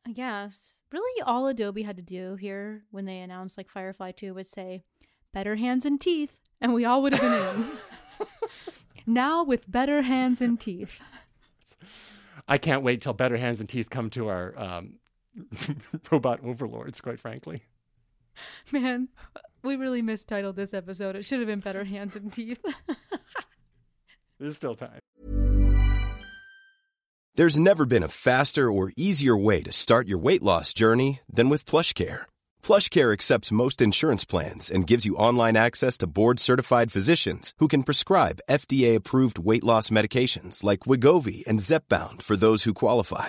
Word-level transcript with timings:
I 0.07 0.13
guess. 0.13 0.81
Really, 0.91 1.23
all 1.23 1.47
Adobe 1.47 1.83
had 1.83 1.97
to 1.97 2.03
do 2.03 2.35
here 2.35 2.85
when 2.91 3.05
they 3.05 3.21
announced 3.21 3.57
like 3.57 3.71
Firefly 3.71 4.11
2 4.13 4.35
was 4.35 4.49
say, 4.49 4.83
"Better 5.33 5.55
hands 5.55 5.87
and 5.87 6.01
teeth," 6.01 6.41
and 6.61 6.75
we 6.75 6.85
all 6.85 7.03
would 7.03 7.15
have 7.15 7.23
been 7.23 7.61
in. 7.63 8.27
now 9.07 9.45
with 9.45 9.71
better 9.71 10.03
hands 10.03 10.41
and 10.41 10.59
teeth. 10.59 10.99
I 12.49 12.59
can't 12.59 12.83
wait 12.83 13.01
till 13.01 13.13
better 13.13 13.37
hands 13.37 13.61
and 13.61 13.69
teeth 13.69 13.91
come 13.91 14.11
to 14.11 14.29
our 14.29 14.59
um, 14.59 14.95
robot 16.11 16.41
overlords. 16.43 17.01
Quite 17.01 17.21
frankly. 17.21 17.63
Man, 18.73 19.09
we 19.63 19.77
really 19.77 20.03
mistitled 20.03 20.57
this 20.57 20.75
episode. 20.75 21.17
It 21.17 21.25
should 21.25 21.39
have 21.39 21.49
been 21.49 21.61
Better 21.61 21.85
Hands 21.85 22.15
and 22.17 22.33
Teeth. 22.33 22.61
There's 24.39 24.57
still 24.57 24.75
time. 24.75 24.99
There's 27.35 27.59
never 27.59 27.87
been 27.87 28.03
a 28.03 28.09
faster 28.09 28.71
or 28.71 28.93
easier 28.95 29.35
way 29.35 29.63
to 29.63 29.73
start 29.73 30.07
your 30.07 30.19
weight 30.19 30.43
loss 30.43 30.75
journey 30.75 31.21
than 31.33 31.49
with 31.49 31.65
PlushCare. 31.65 32.23
PlushCare 32.63 33.13
accepts 33.13 33.51
most 33.51 33.81
insurance 33.81 34.25
plans 34.27 34.71
and 34.71 34.87
gives 34.87 35.07
you 35.07 35.17
online 35.17 35.57
access 35.57 35.97
to 35.99 36.07
board-certified 36.07 36.93
physicians 36.93 37.55
who 37.59 37.69
can 37.69 37.85
prescribe 37.85 38.43
FDA-approved 38.51 39.39
weight 39.39 39.65
loss 39.65 39.89
medications 39.89 40.63
like 40.63 40.81
Wegovy 40.81 41.43
and 41.47 41.59
Zepbound 41.59 42.21
for 42.21 42.37
those 42.37 42.65
who 42.65 42.75
qualify 42.75 43.29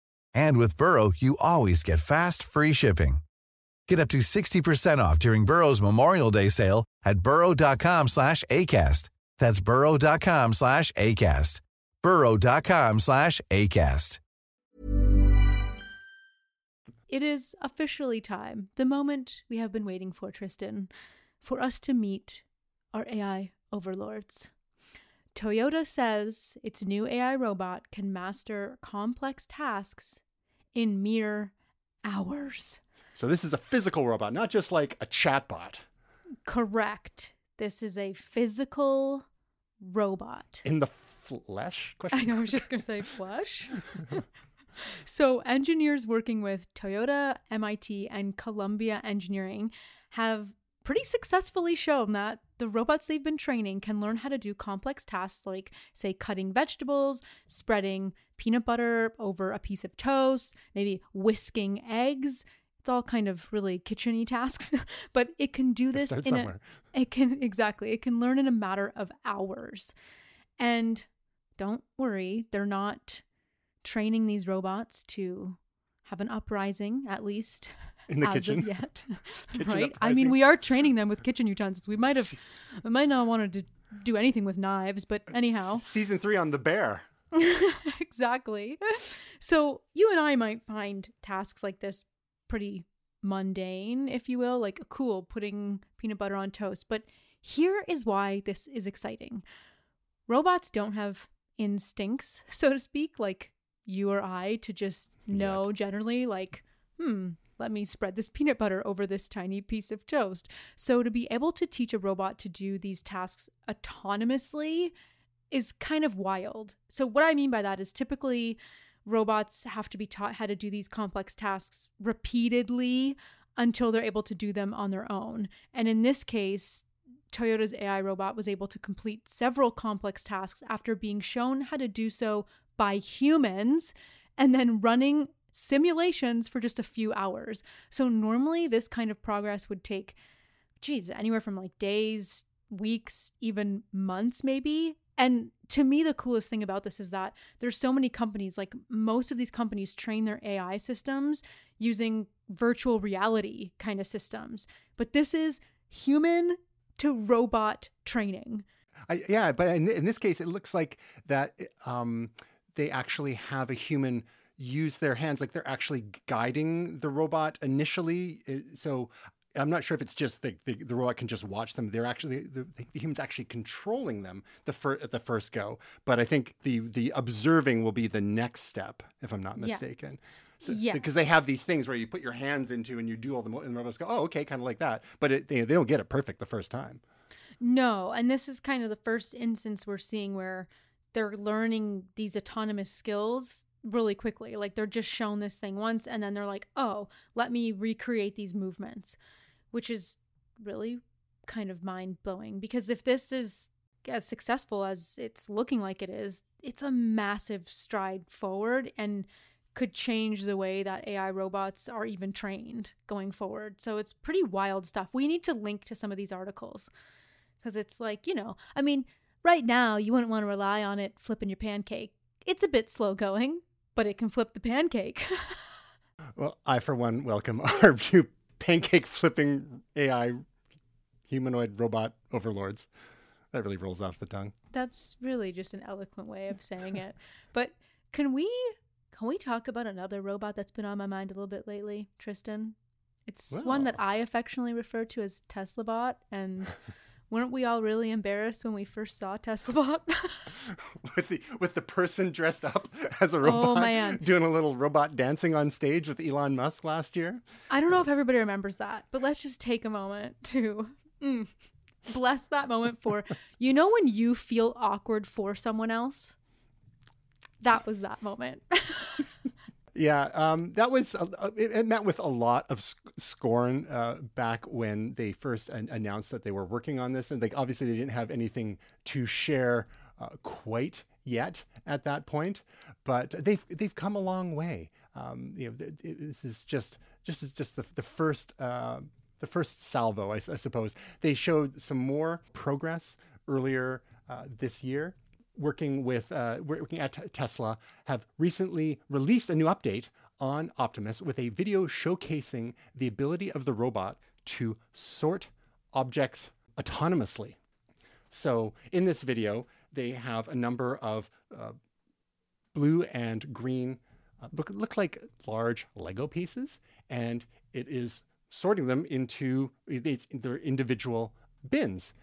And 0.33 0.57
with 0.57 0.77
Burrow, 0.77 1.11
you 1.17 1.37
always 1.39 1.83
get 1.83 1.99
fast, 1.99 2.43
free 2.43 2.73
shipping. 2.73 3.17
Get 3.87 3.99
up 3.99 4.09
to 4.09 4.19
60% 4.19 4.99
off 4.99 5.19
during 5.19 5.45
Burrow's 5.45 5.81
Memorial 5.81 6.31
Day 6.31 6.49
sale 6.49 6.85
at 7.05 7.19
burrow.com 7.19 8.07
slash 8.07 8.43
ACAST. 8.49 9.09
That's 9.39 9.59
burrow.com 9.59 10.53
slash 10.53 10.91
ACAST. 10.93 11.61
burrow.com 12.01 12.99
slash 12.99 13.41
ACAST. 13.49 14.19
It 17.09 17.21
is 17.23 17.53
officially 17.61 18.21
time, 18.21 18.69
the 18.77 18.85
moment 18.85 19.41
we 19.49 19.57
have 19.57 19.73
been 19.73 19.83
waiting 19.83 20.13
for, 20.13 20.31
Tristan, 20.31 20.87
for 21.43 21.59
us 21.59 21.77
to 21.81 21.93
meet 21.93 22.43
our 22.93 23.05
AI 23.11 23.51
overlords. 23.73 24.51
Toyota 25.35 25.85
says 25.85 26.57
its 26.63 26.83
new 26.83 27.07
AI 27.07 27.35
robot 27.35 27.91
can 27.91 28.11
master 28.11 28.77
complex 28.81 29.45
tasks 29.47 30.21
in 30.75 31.01
mere 31.01 31.53
hours. 32.03 32.81
So 33.13 33.27
this 33.27 33.43
is 33.43 33.53
a 33.53 33.57
physical 33.57 34.07
robot, 34.07 34.33
not 34.33 34.49
just 34.49 34.71
like 34.71 34.97
a 34.99 35.05
chatbot. 35.05 35.75
Correct. 36.45 37.33
This 37.57 37.83
is 37.83 37.97
a 37.97 38.13
physical 38.13 39.25
robot. 39.91 40.61
In 40.65 40.79
the 40.79 40.87
flesh? 40.87 41.95
Question 41.99 42.19
I 42.19 42.23
know, 42.23 42.37
I 42.37 42.39
was 42.39 42.51
just 42.51 42.69
going 42.69 42.79
to 42.79 42.85
say 42.85 43.01
flesh. 43.01 43.69
so, 45.05 45.39
engineers 45.39 46.07
working 46.07 46.41
with 46.41 46.73
Toyota, 46.73 47.35
MIT, 47.49 48.07
and 48.09 48.35
Columbia 48.37 49.01
Engineering 49.03 49.71
have 50.11 50.47
pretty 50.83 51.03
successfully 51.03 51.75
shown 51.75 52.13
that 52.13 52.39
the 52.57 52.69
robots 52.69 53.07
they've 53.07 53.23
been 53.23 53.37
training 53.37 53.81
can 53.81 53.99
learn 53.99 54.17
how 54.17 54.29
to 54.29 54.37
do 54.37 54.53
complex 54.53 55.05
tasks 55.05 55.45
like, 55.45 55.71
say, 55.93 56.13
cutting 56.13 56.53
vegetables, 56.53 57.21
spreading 57.47 58.13
peanut 58.37 58.65
butter 58.65 59.13
over 59.19 59.51
a 59.51 59.59
piece 59.59 59.83
of 59.83 59.95
toast, 59.97 60.55
maybe 60.73 61.01
whisking 61.13 61.83
eggs. 61.89 62.45
It's 62.79 62.89
all 62.89 63.03
kind 63.03 63.27
of 63.27 63.47
really 63.51 63.77
kitcheny 63.77 64.25
tasks, 64.25 64.73
but 65.13 65.29
it 65.37 65.53
can 65.53 65.73
do 65.73 65.91
this 65.91 66.11
in 66.11 66.23
somewhere. 66.23 66.59
a 66.93 67.01
it 67.01 67.11
can 67.11 67.37
exactly. 67.43 67.91
It 67.91 68.01
can 68.01 68.19
learn 68.19 68.39
in 68.39 68.47
a 68.47 68.51
matter 68.51 68.91
of 68.95 69.11
hours. 69.23 69.93
And 70.57 71.03
don't 71.57 71.83
worry, 71.97 72.47
they're 72.51 72.65
not 72.65 73.21
training 73.83 74.25
these 74.25 74.47
robots 74.47 75.03
to 75.03 75.57
have 76.03 76.19
an 76.19 76.29
uprising 76.29 77.05
at 77.07 77.23
least 77.23 77.69
in 78.11 78.19
the 78.19 78.27
as 78.27 78.33
kitchen 78.33 78.59
of 78.59 78.67
yet, 78.67 79.03
right? 79.65 79.93
I 80.01 80.13
mean, 80.13 80.29
we 80.29 80.43
are 80.43 80.57
training 80.57 80.95
them 80.95 81.09
with 81.09 81.23
kitchen 81.23 81.47
utensils. 81.47 81.87
We 81.87 81.97
might 81.97 82.15
have, 82.15 82.33
we 82.83 82.89
might 82.89 83.09
not 83.09 83.27
wanted 83.27 83.53
to 83.53 83.63
do 84.03 84.17
anything 84.17 84.45
with 84.45 84.57
knives, 84.57 85.05
but 85.05 85.23
anyhow. 85.33 85.79
Season 85.81 86.19
three 86.19 86.37
on 86.37 86.51
the 86.51 86.59
bear. 86.59 87.01
exactly. 87.99 88.77
So 89.39 89.81
you 89.93 90.11
and 90.11 90.19
I 90.19 90.35
might 90.35 90.61
find 90.67 91.07
tasks 91.23 91.63
like 91.63 91.79
this 91.79 92.05
pretty 92.47 92.83
mundane, 93.23 94.07
if 94.09 94.27
you 94.27 94.37
will, 94.37 94.59
like 94.59 94.79
cool 94.89 95.23
putting 95.23 95.81
peanut 95.97 96.17
butter 96.17 96.35
on 96.35 96.51
toast. 96.51 96.87
But 96.89 97.03
here 97.39 97.83
is 97.87 98.05
why 98.05 98.41
this 98.45 98.67
is 98.67 98.85
exciting. 98.85 99.43
Robots 100.27 100.69
don't 100.69 100.93
have 100.93 101.27
instincts, 101.57 102.43
so 102.49 102.71
to 102.73 102.79
speak, 102.79 103.19
like 103.19 103.51
you 103.85 104.11
or 104.11 104.21
I 104.21 104.57
to 104.57 104.73
just 104.73 105.15
know 105.27 105.67
Yet. 105.67 105.75
generally, 105.75 106.25
like, 106.25 106.63
hmm, 106.99 107.29
let 107.61 107.71
me 107.71 107.85
spread 107.85 108.15
this 108.15 108.27
peanut 108.27 108.57
butter 108.57 108.85
over 108.85 109.07
this 109.07 109.29
tiny 109.29 109.61
piece 109.61 109.91
of 109.91 110.05
toast. 110.05 110.49
So, 110.75 111.03
to 111.03 111.09
be 111.11 111.27
able 111.31 111.51
to 111.53 111.65
teach 111.65 111.93
a 111.93 111.99
robot 111.99 112.37
to 112.39 112.49
do 112.49 112.77
these 112.77 113.01
tasks 113.01 113.49
autonomously 113.69 114.91
is 115.51 115.71
kind 115.71 116.03
of 116.03 116.17
wild. 116.17 116.75
So, 116.89 117.05
what 117.05 117.23
I 117.23 117.33
mean 117.33 117.51
by 117.51 117.61
that 117.61 117.79
is 117.79 117.93
typically 117.93 118.57
robots 119.05 119.63
have 119.63 119.89
to 119.89 119.97
be 119.97 120.05
taught 120.05 120.35
how 120.35 120.45
to 120.45 120.55
do 120.55 120.69
these 120.69 120.87
complex 120.87 121.35
tasks 121.35 121.87
repeatedly 122.01 123.15
until 123.57 123.91
they're 123.91 124.03
able 124.03 124.23
to 124.23 124.35
do 124.35 124.51
them 124.51 124.73
on 124.73 124.91
their 124.91 125.11
own. 125.11 125.47
And 125.73 125.87
in 125.87 126.01
this 126.01 126.23
case, 126.23 126.83
Toyota's 127.31 127.73
AI 127.73 128.01
robot 128.01 128.35
was 128.35 128.47
able 128.47 128.67
to 128.67 128.79
complete 128.79 129.29
several 129.29 129.71
complex 129.71 130.23
tasks 130.23 130.63
after 130.67 130.95
being 130.95 131.19
shown 131.19 131.61
how 131.61 131.77
to 131.77 131.87
do 131.87 132.09
so 132.09 132.45
by 132.77 132.97
humans 132.97 133.93
and 134.37 134.53
then 134.53 134.81
running 134.81 135.27
simulations 135.51 136.47
for 136.47 136.59
just 136.59 136.79
a 136.79 136.83
few 136.83 137.13
hours. 137.13 137.63
So 137.89 138.07
normally 138.09 138.67
this 138.67 138.87
kind 138.87 139.11
of 139.11 139.21
progress 139.21 139.69
would 139.69 139.83
take 139.83 140.15
geez, 140.81 141.09
anywhere 141.09 141.41
from 141.41 141.55
like 141.55 141.77
days, 141.79 142.43
weeks, 142.69 143.31
even 143.39 143.83
months 143.93 144.43
maybe. 144.43 144.97
And 145.17 145.51
to 145.69 145.83
me 145.83 146.03
the 146.03 146.13
coolest 146.13 146.49
thing 146.49 146.63
about 146.63 146.83
this 146.83 146.99
is 146.99 147.11
that 147.11 147.33
there's 147.59 147.77
so 147.77 147.93
many 147.93 148.09
companies 148.09 148.57
like 148.57 148.73
most 148.89 149.31
of 149.31 149.37
these 149.37 149.51
companies 149.51 149.93
train 149.93 150.25
their 150.25 150.39
AI 150.43 150.77
systems 150.77 151.43
using 151.77 152.27
virtual 152.49 152.99
reality 152.99 153.71
kind 153.77 153.99
of 153.99 154.07
systems. 154.07 154.67
But 154.97 155.13
this 155.13 155.33
is 155.33 155.59
human 155.89 156.57
to 156.97 157.13
robot 157.13 157.89
training. 158.05 158.63
I, 159.09 159.21
yeah, 159.27 159.51
but 159.51 159.75
in, 159.75 159.89
in, 159.89 160.05
this 160.05 160.19
case, 160.19 160.41
it 160.41 160.47
looks 160.47 160.73
like 160.73 160.97
that 161.27 161.59
um, 161.85 162.29
they 162.75 162.91
actually 162.91 163.33
have 163.33 163.69
a 163.69 163.73
human 163.73 164.23
use 164.61 164.97
their 164.97 165.15
hands, 165.15 165.41
like 165.41 165.51
they're 165.51 165.67
actually 165.67 166.05
guiding 166.27 166.99
the 166.99 167.09
robot 167.09 167.57
initially. 167.61 168.39
Eh, 168.47 168.59
so 168.75 169.09
I'm 169.55 169.69
not 169.69 169.83
sure 169.83 169.95
if 169.95 170.01
it's 170.01 170.13
just 170.13 170.41
the, 170.41 170.55
the, 170.65 170.75
the, 170.75 170.95
robot 170.95 171.17
can 171.17 171.27
just 171.27 171.43
watch 171.43 171.73
them. 171.73 171.89
They're 171.89 172.05
actually 172.05 172.41
the, 172.41 172.65
the 172.75 172.85
humans 172.93 173.19
actually 173.19 173.45
controlling 173.45 174.21
them 174.21 174.43
the 174.65 174.73
fir- 174.73 174.99
at 175.01 175.11
the 175.11 175.19
first 175.19 175.51
go. 175.51 175.79
But 176.05 176.19
I 176.19 176.25
think 176.25 176.55
the 176.63 176.79
the 176.79 177.11
observing 177.15 177.83
will 177.83 177.91
be 177.91 178.07
the 178.07 178.21
next 178.21 178.61
step, 178.61 179.03
if 179.21 179.33
I'm 179.33 179.43
not 179.43 179.57
mistaken. 179.57 180.11
Yes. 180.11 180.19
So, 180.57 180.73
yes. 180.73 180.93
Because 180.93 181.15
they 181.15 181.25
have 181.25 181.47
these 181.47 181.63
things 181.63 181.87
where 181.87 181.97
you 181.97 182.05
put 182.05 182.21
your 182.21 182.33
hands 182.33 182.69
into 182.69 182.99
and 182.99 183.09
you 183.09 183.17
do 183.17 183.35
all 183.35 183.41
the, 183.41 183.49
mo- 183.49 183.61
and 183.61 183.73
the 183.73 183.77
robots 183.79 183.97
go, 183.97 184.05
oh, 184.07 184.19
okay, 184.25 184.45
kind 184.45 184.61
of 184.61 184.63
like 184.63 184.77
that. 184.77 185.03
But 185.19 185.31
it, 185.31 185.47
they, 185.47 185.61
they 185.61 185.73
don't 185.73 185.87
get 185.87 185.99
it 185.99 186.07
perfect 186.07 186.39
the 186.39 186.45
first 186.45 186.69
time. 186.69 187.01
No. 187.59 188.11
And 188.11 188.29
this 188.29 188.47
is 188.47 188.59
kind 188.59 188.83
of 188.83 188.91
the 188.91 188.95
first 188.95 189.33
instance 189.33 189.87
we're 189.87 189.97
seeing 189.97 190.35
where 190.35 190.67
they're 191.13 191.35
learning 191.35 192.03
these 192.15 192.37
autonomous 192.37 192.91
skills 192.91 193.65
really 193.83 194.15
quickly. 194.15 194.55
Like 194.55 194.75
they're 194.75 194.87
just 194.87 195.09
shown 195.09 195.39
this 195.39 195.57
thing 195.57 195.75
once 195.75 196.07
and 196.07 196.21
then 196.21 196.33
they're 196.33 196.45
like, 196.45 196.67
oh, 196.75 197.07
let 197.35 197.51
me 197.51 197.71
recreate 197.71 198.35
these 198.35 198.53
movements, 198.53 199.17
which 199.71 199.89
is 199.89 200.17
really 200.63 200.99
kind 201.47 201.71
of 201.71 201.83
mind 201.83 202.17
blowing 202.23 202.59
because 202.59 202.89
if 202.89 203.03
this 203.03 203.31
is 203.31 203.69
as 204.07 204.25
successful 204.25 204.83
as 204.83 205.17
it's 205.21 205.49
looking 205.49 205.79
like 205.79 206.01
it 206.01 206.09
is, 206.09 206.43
it's 206.61 206.81
a 206.81 206.91
massive 206.91 207.63
stride 207.67 208.23
forward. 208.27 208.91
And 208.97 209.25
could 209.73 209.93
change 209.93 210.43
the 210.43 210.57
way 210.57 210.83
that 210.83 211.07
AI 211.07 211.29
robots 211.31 211.87
are 211.87 212.05
even 212.05 212.33
trained 212.33 212.91
going 213.07 213.31
forward. 213.31 213.75
So 213.79 213.97
it's 213.97 214.13
pretty 214.13 214.43
wild 214.43 214.85
stuff. 214.85 215.09
We 215.13 215.27
need 215.27 215.43
to 215.43 215.53
link 215.53 215.85
to 215.85 215.95
some 215.95 216.11
of 216.11 216.17
these 216.17 216.31
articles 216.31 216.89
because 217.59 217.75
it's 217.75 217.99
like, 217.99 218.27
you 218.27 218.35
know, 218.35 218.57
I 218.75 218.81
mean, 218.81 219.05
right 219.43 219.65
now 219.65 219.97
you 219.97 220.11
wouldn't 220.11 220.29
want 220.29 220.43
to 220.43 220.47
rely 220.47 220.83
on 220.83 220.99
it 220.99 221.13
flipping 221.19 221.49
your 221.49 221.55
pancake. 221.55 222.13
It's 222.45 222.63
a 222.63 222.67
bit 222.67 222.89
slow 222.89 223.15
going, 223.15 223.61
but 223.95 224.07
it 224.07 224.17
can 224.17 224.29
flip 224.29 224.53
the 224.53 224.59
pancake. 224.59 225.25
well, 226.35 226.57
I, 226.65 226.79
for 226.79 226.95
one, 226.95 227.23
welcome 227.23 227.61
our 227.83 227.93
two 227.93 228.27
pancake 228.59 229.07
flipping 229.07 229.81
AI 229.95 230.33
humanoid 231.27 231.79
robot 231.79 232.13
overlords. 232.31 232.87
That 233.51 233.63
really 233.63 233.77
rolls 233.77 234.01
off 234.01 234.19
the 234.19 234.25
tongue. 234.25 234.53
That's 234.71 235.17
really 235.21 235.51
just 235.51 235.73
an 235.73 235.83
eloquent 235.85 236.29
way 236.29 236.47
of 236.47 236.61
saying 236.61 236.95
it. 236.97 237.15
But 237.51 237.71
can 238.11 238.33
we 238.33 238.49
can 239.11 239.27
we 239.27 239.37
talk 239.37 239.67
about 239.67 239.87
another 239.87 240.21
robot 240.21 240.55
that's 240.55 240.71
been 240.71 240.85
on 240.85 240.97
my 240.97 241.05
mind 241.05 241.31
a 241.31 241.33
little 241.33 241.47
bit 241.47 241.67
lately, 241.67 242.07
Tristan? 242.17 242.75
It's 243.27 243.51
well. 243.51 243.63
one 243.63 243.83
that 243.83 243.95
I 243.99 244.15
affectionately 244.15 244.73
refer 244.73 245.05
to 245.05 245.21
as 245.21 245.41
Tesla 245.47 245.83
Bot, 245.83 246.17
and 246.31 246.65
weren't 247.31 247.51
we 247.51 247.65
all 247.65 247.81
really 247.81 248.11
embarrassed 248.11 248.63
when 248.63 248.73
we 248.75 248.85
first 248.85 249.17
saw 249.17 249.37
Tesla 249.37 249.73
Bot? 249.73 250.07
with 251.15 251.29
the 251.29 251.41
with 251.59 251.73
the 251.73 251.81
person 251.81 252.31
dressed 252.31 252.63
up 252.63 252.87
as 253.19 253.33
a 253.33 253.37
oh, 253.37 253.41
robot, 253.41 253.77
oh, 253.77 253.81
man. 253.81 254.19
doing 254.21 254.43
a 254.43 254.49
little 254.49 254.75
robot 254.75 255.15
dancing 255.15 255.55
on 255.55 255.71
stage 255.71 256.07
with 256.07 256.19
Elon 256.19 256.55
Musk 256.55 256.83
last 256.83 257.15
year. 257.15 257.41
I 257.71 257.81
don't 257.81 257.89
know 257.89 258.01
if 258.01 258.07
everybody 258.07 258.37
remembers 258.37 258.77
that, 258.77 259.05
but 259.09 259.23
let's 259.23 259.41
just 259.41 259.59
take 259.59 259.85
a 259.85 259.89
moment 259.89 260.35
to 260.43 260.89
mm, 261.19 261.47
bless 262.13 262.45
that 262.47 262.69
moment 262.69 262.99
for 262.99 263.23
you 263.57 263.73
know 263.73 263.89
when 263.89 264.07
you 264.07 264.35
feel 264.35 264.73
awkward 264.75 265.25
for 265.25 265.55
someone 265.55 265.89
else 265.89 266.35
that 267.61 267.85
was 267.85 268.01
that 268.01 268.21
moment. 268.21 268.63
yeah, 269.95 270.23
um, 270.33 270.73
that 270.73 270.91
was 270.91 271.15
it, 271.55 271.71
it, 271.71 271.87
met 271.87 272.03
with 272.03 272.19
a 272.19 272.27
lot 272.27 272.65
of 272.69 272.83
scorn 273.21 273.87
uh, 273.87 274.15
back 274.35 274.65
when 274.65 275.13
they 275.15 275.31
first 275.31 275.69
an- 275.69 275.89
announced 275.91 276.31
that 276.31 276.43
they 276.43 276.51
were 276.51 276.65
working 276.65 276.99
on 276.99 277.13
this, 277.13 277.31
and 277.31 277.41
like 277.41 277.57
obviously 277.57 277.87
they 277.87 277.97
didn't 277.97 278.11
have 278.11 278.31
anything 278.31 278.77
to 279.05 279.25
share 279.25 279.87
uh, 280.19 280.29
quite 280.43 281.03
yet 281.23 281.63
at 281.85 282.03
that 282.03 282.25
point, 282.25 282.61
but 283.03 283.33
they've 283.37 283.65
they've 283.69 283.95
come 283.95 284.15
a 284.15 284.19
long 284.19 284.55
way. 284.55 284.89
Um, 285.15 285.53
you 285.55 285.69
know, 285.69 285.91
this 286.03 286.45
is 286.45 286.63
just 286.63 286.97
just 287.23 287.43
is 287.43 287.51
just 287.51 287.75
the 287.75 287.85
the 287.95 288.03
first. 288.03 288.53
Uh, 288.59 289.01
the 289.39 289.47
first 289.47 289.81
salvo, 289.81 290.29
I, 290.29 290.35
I, 290.35 290.55
suppose. 290.55 290.93
They 291.21 291.33
showed 291.33 291.81
some 291.81 291.97
more 291.97 292.41
progress 292.53 293.17
earlier 293.47 294.03
uh, 294.29 294.43
this 294.59 294.83
year 294.83 295.15
working 295.57 296.03
with 296.03 296.31
uh, 296.31 296.57
working 296.65 296.99
at 296.99 297.33
Tesla 297.33 297.77
have 298.05 298.25
recently 298.37 298.99
released 299.09 299.49
a 299.49 299.55
new 299.55 299.65
update 299.65 300.09
on 300.41 300.71
Optimus 300.77 301.21
with 301.21 301.39
a 301.39 301.49
video 301.49 301.85
showcasing 301.85 302.73
the 302.95 303.07
ability 303.07 303.51
of 303.51 303.63
the 303.63 303.71
robot 303.71 304.17
to 304.43 304.75
sort 304.91 305.47
objects 305.93 306.51
autonomously. 306.77 307.55
So 308.31 308.73
in 308.91 309.05
this 309.05 309.21
video, 309.21 309.67
they 309.93 310.11
have 310.11 310.47
a 310.47 310.55
number 310.55 310.97
of 310.97 311.29
uh, 311.57 311.71
blue 312.73 313.03
and 313.03 313.53
green 313.53 313.99
uh, 314.41 314.47
look, 314.57 314.71
look 314.71 314.97
like 314.97 315.21
large 315.45 315.85
Lego 315.95 316.25
pieces, 316.27 316.79
and 317.09 317.45
it 317.73 317.87
is 317.87 318.23
sorting 318.49 318.87
them 318.87 319.05
into 319.05 319.71
their 319.87 320.57
individual 320.57 321.33
bins 321.69 322.13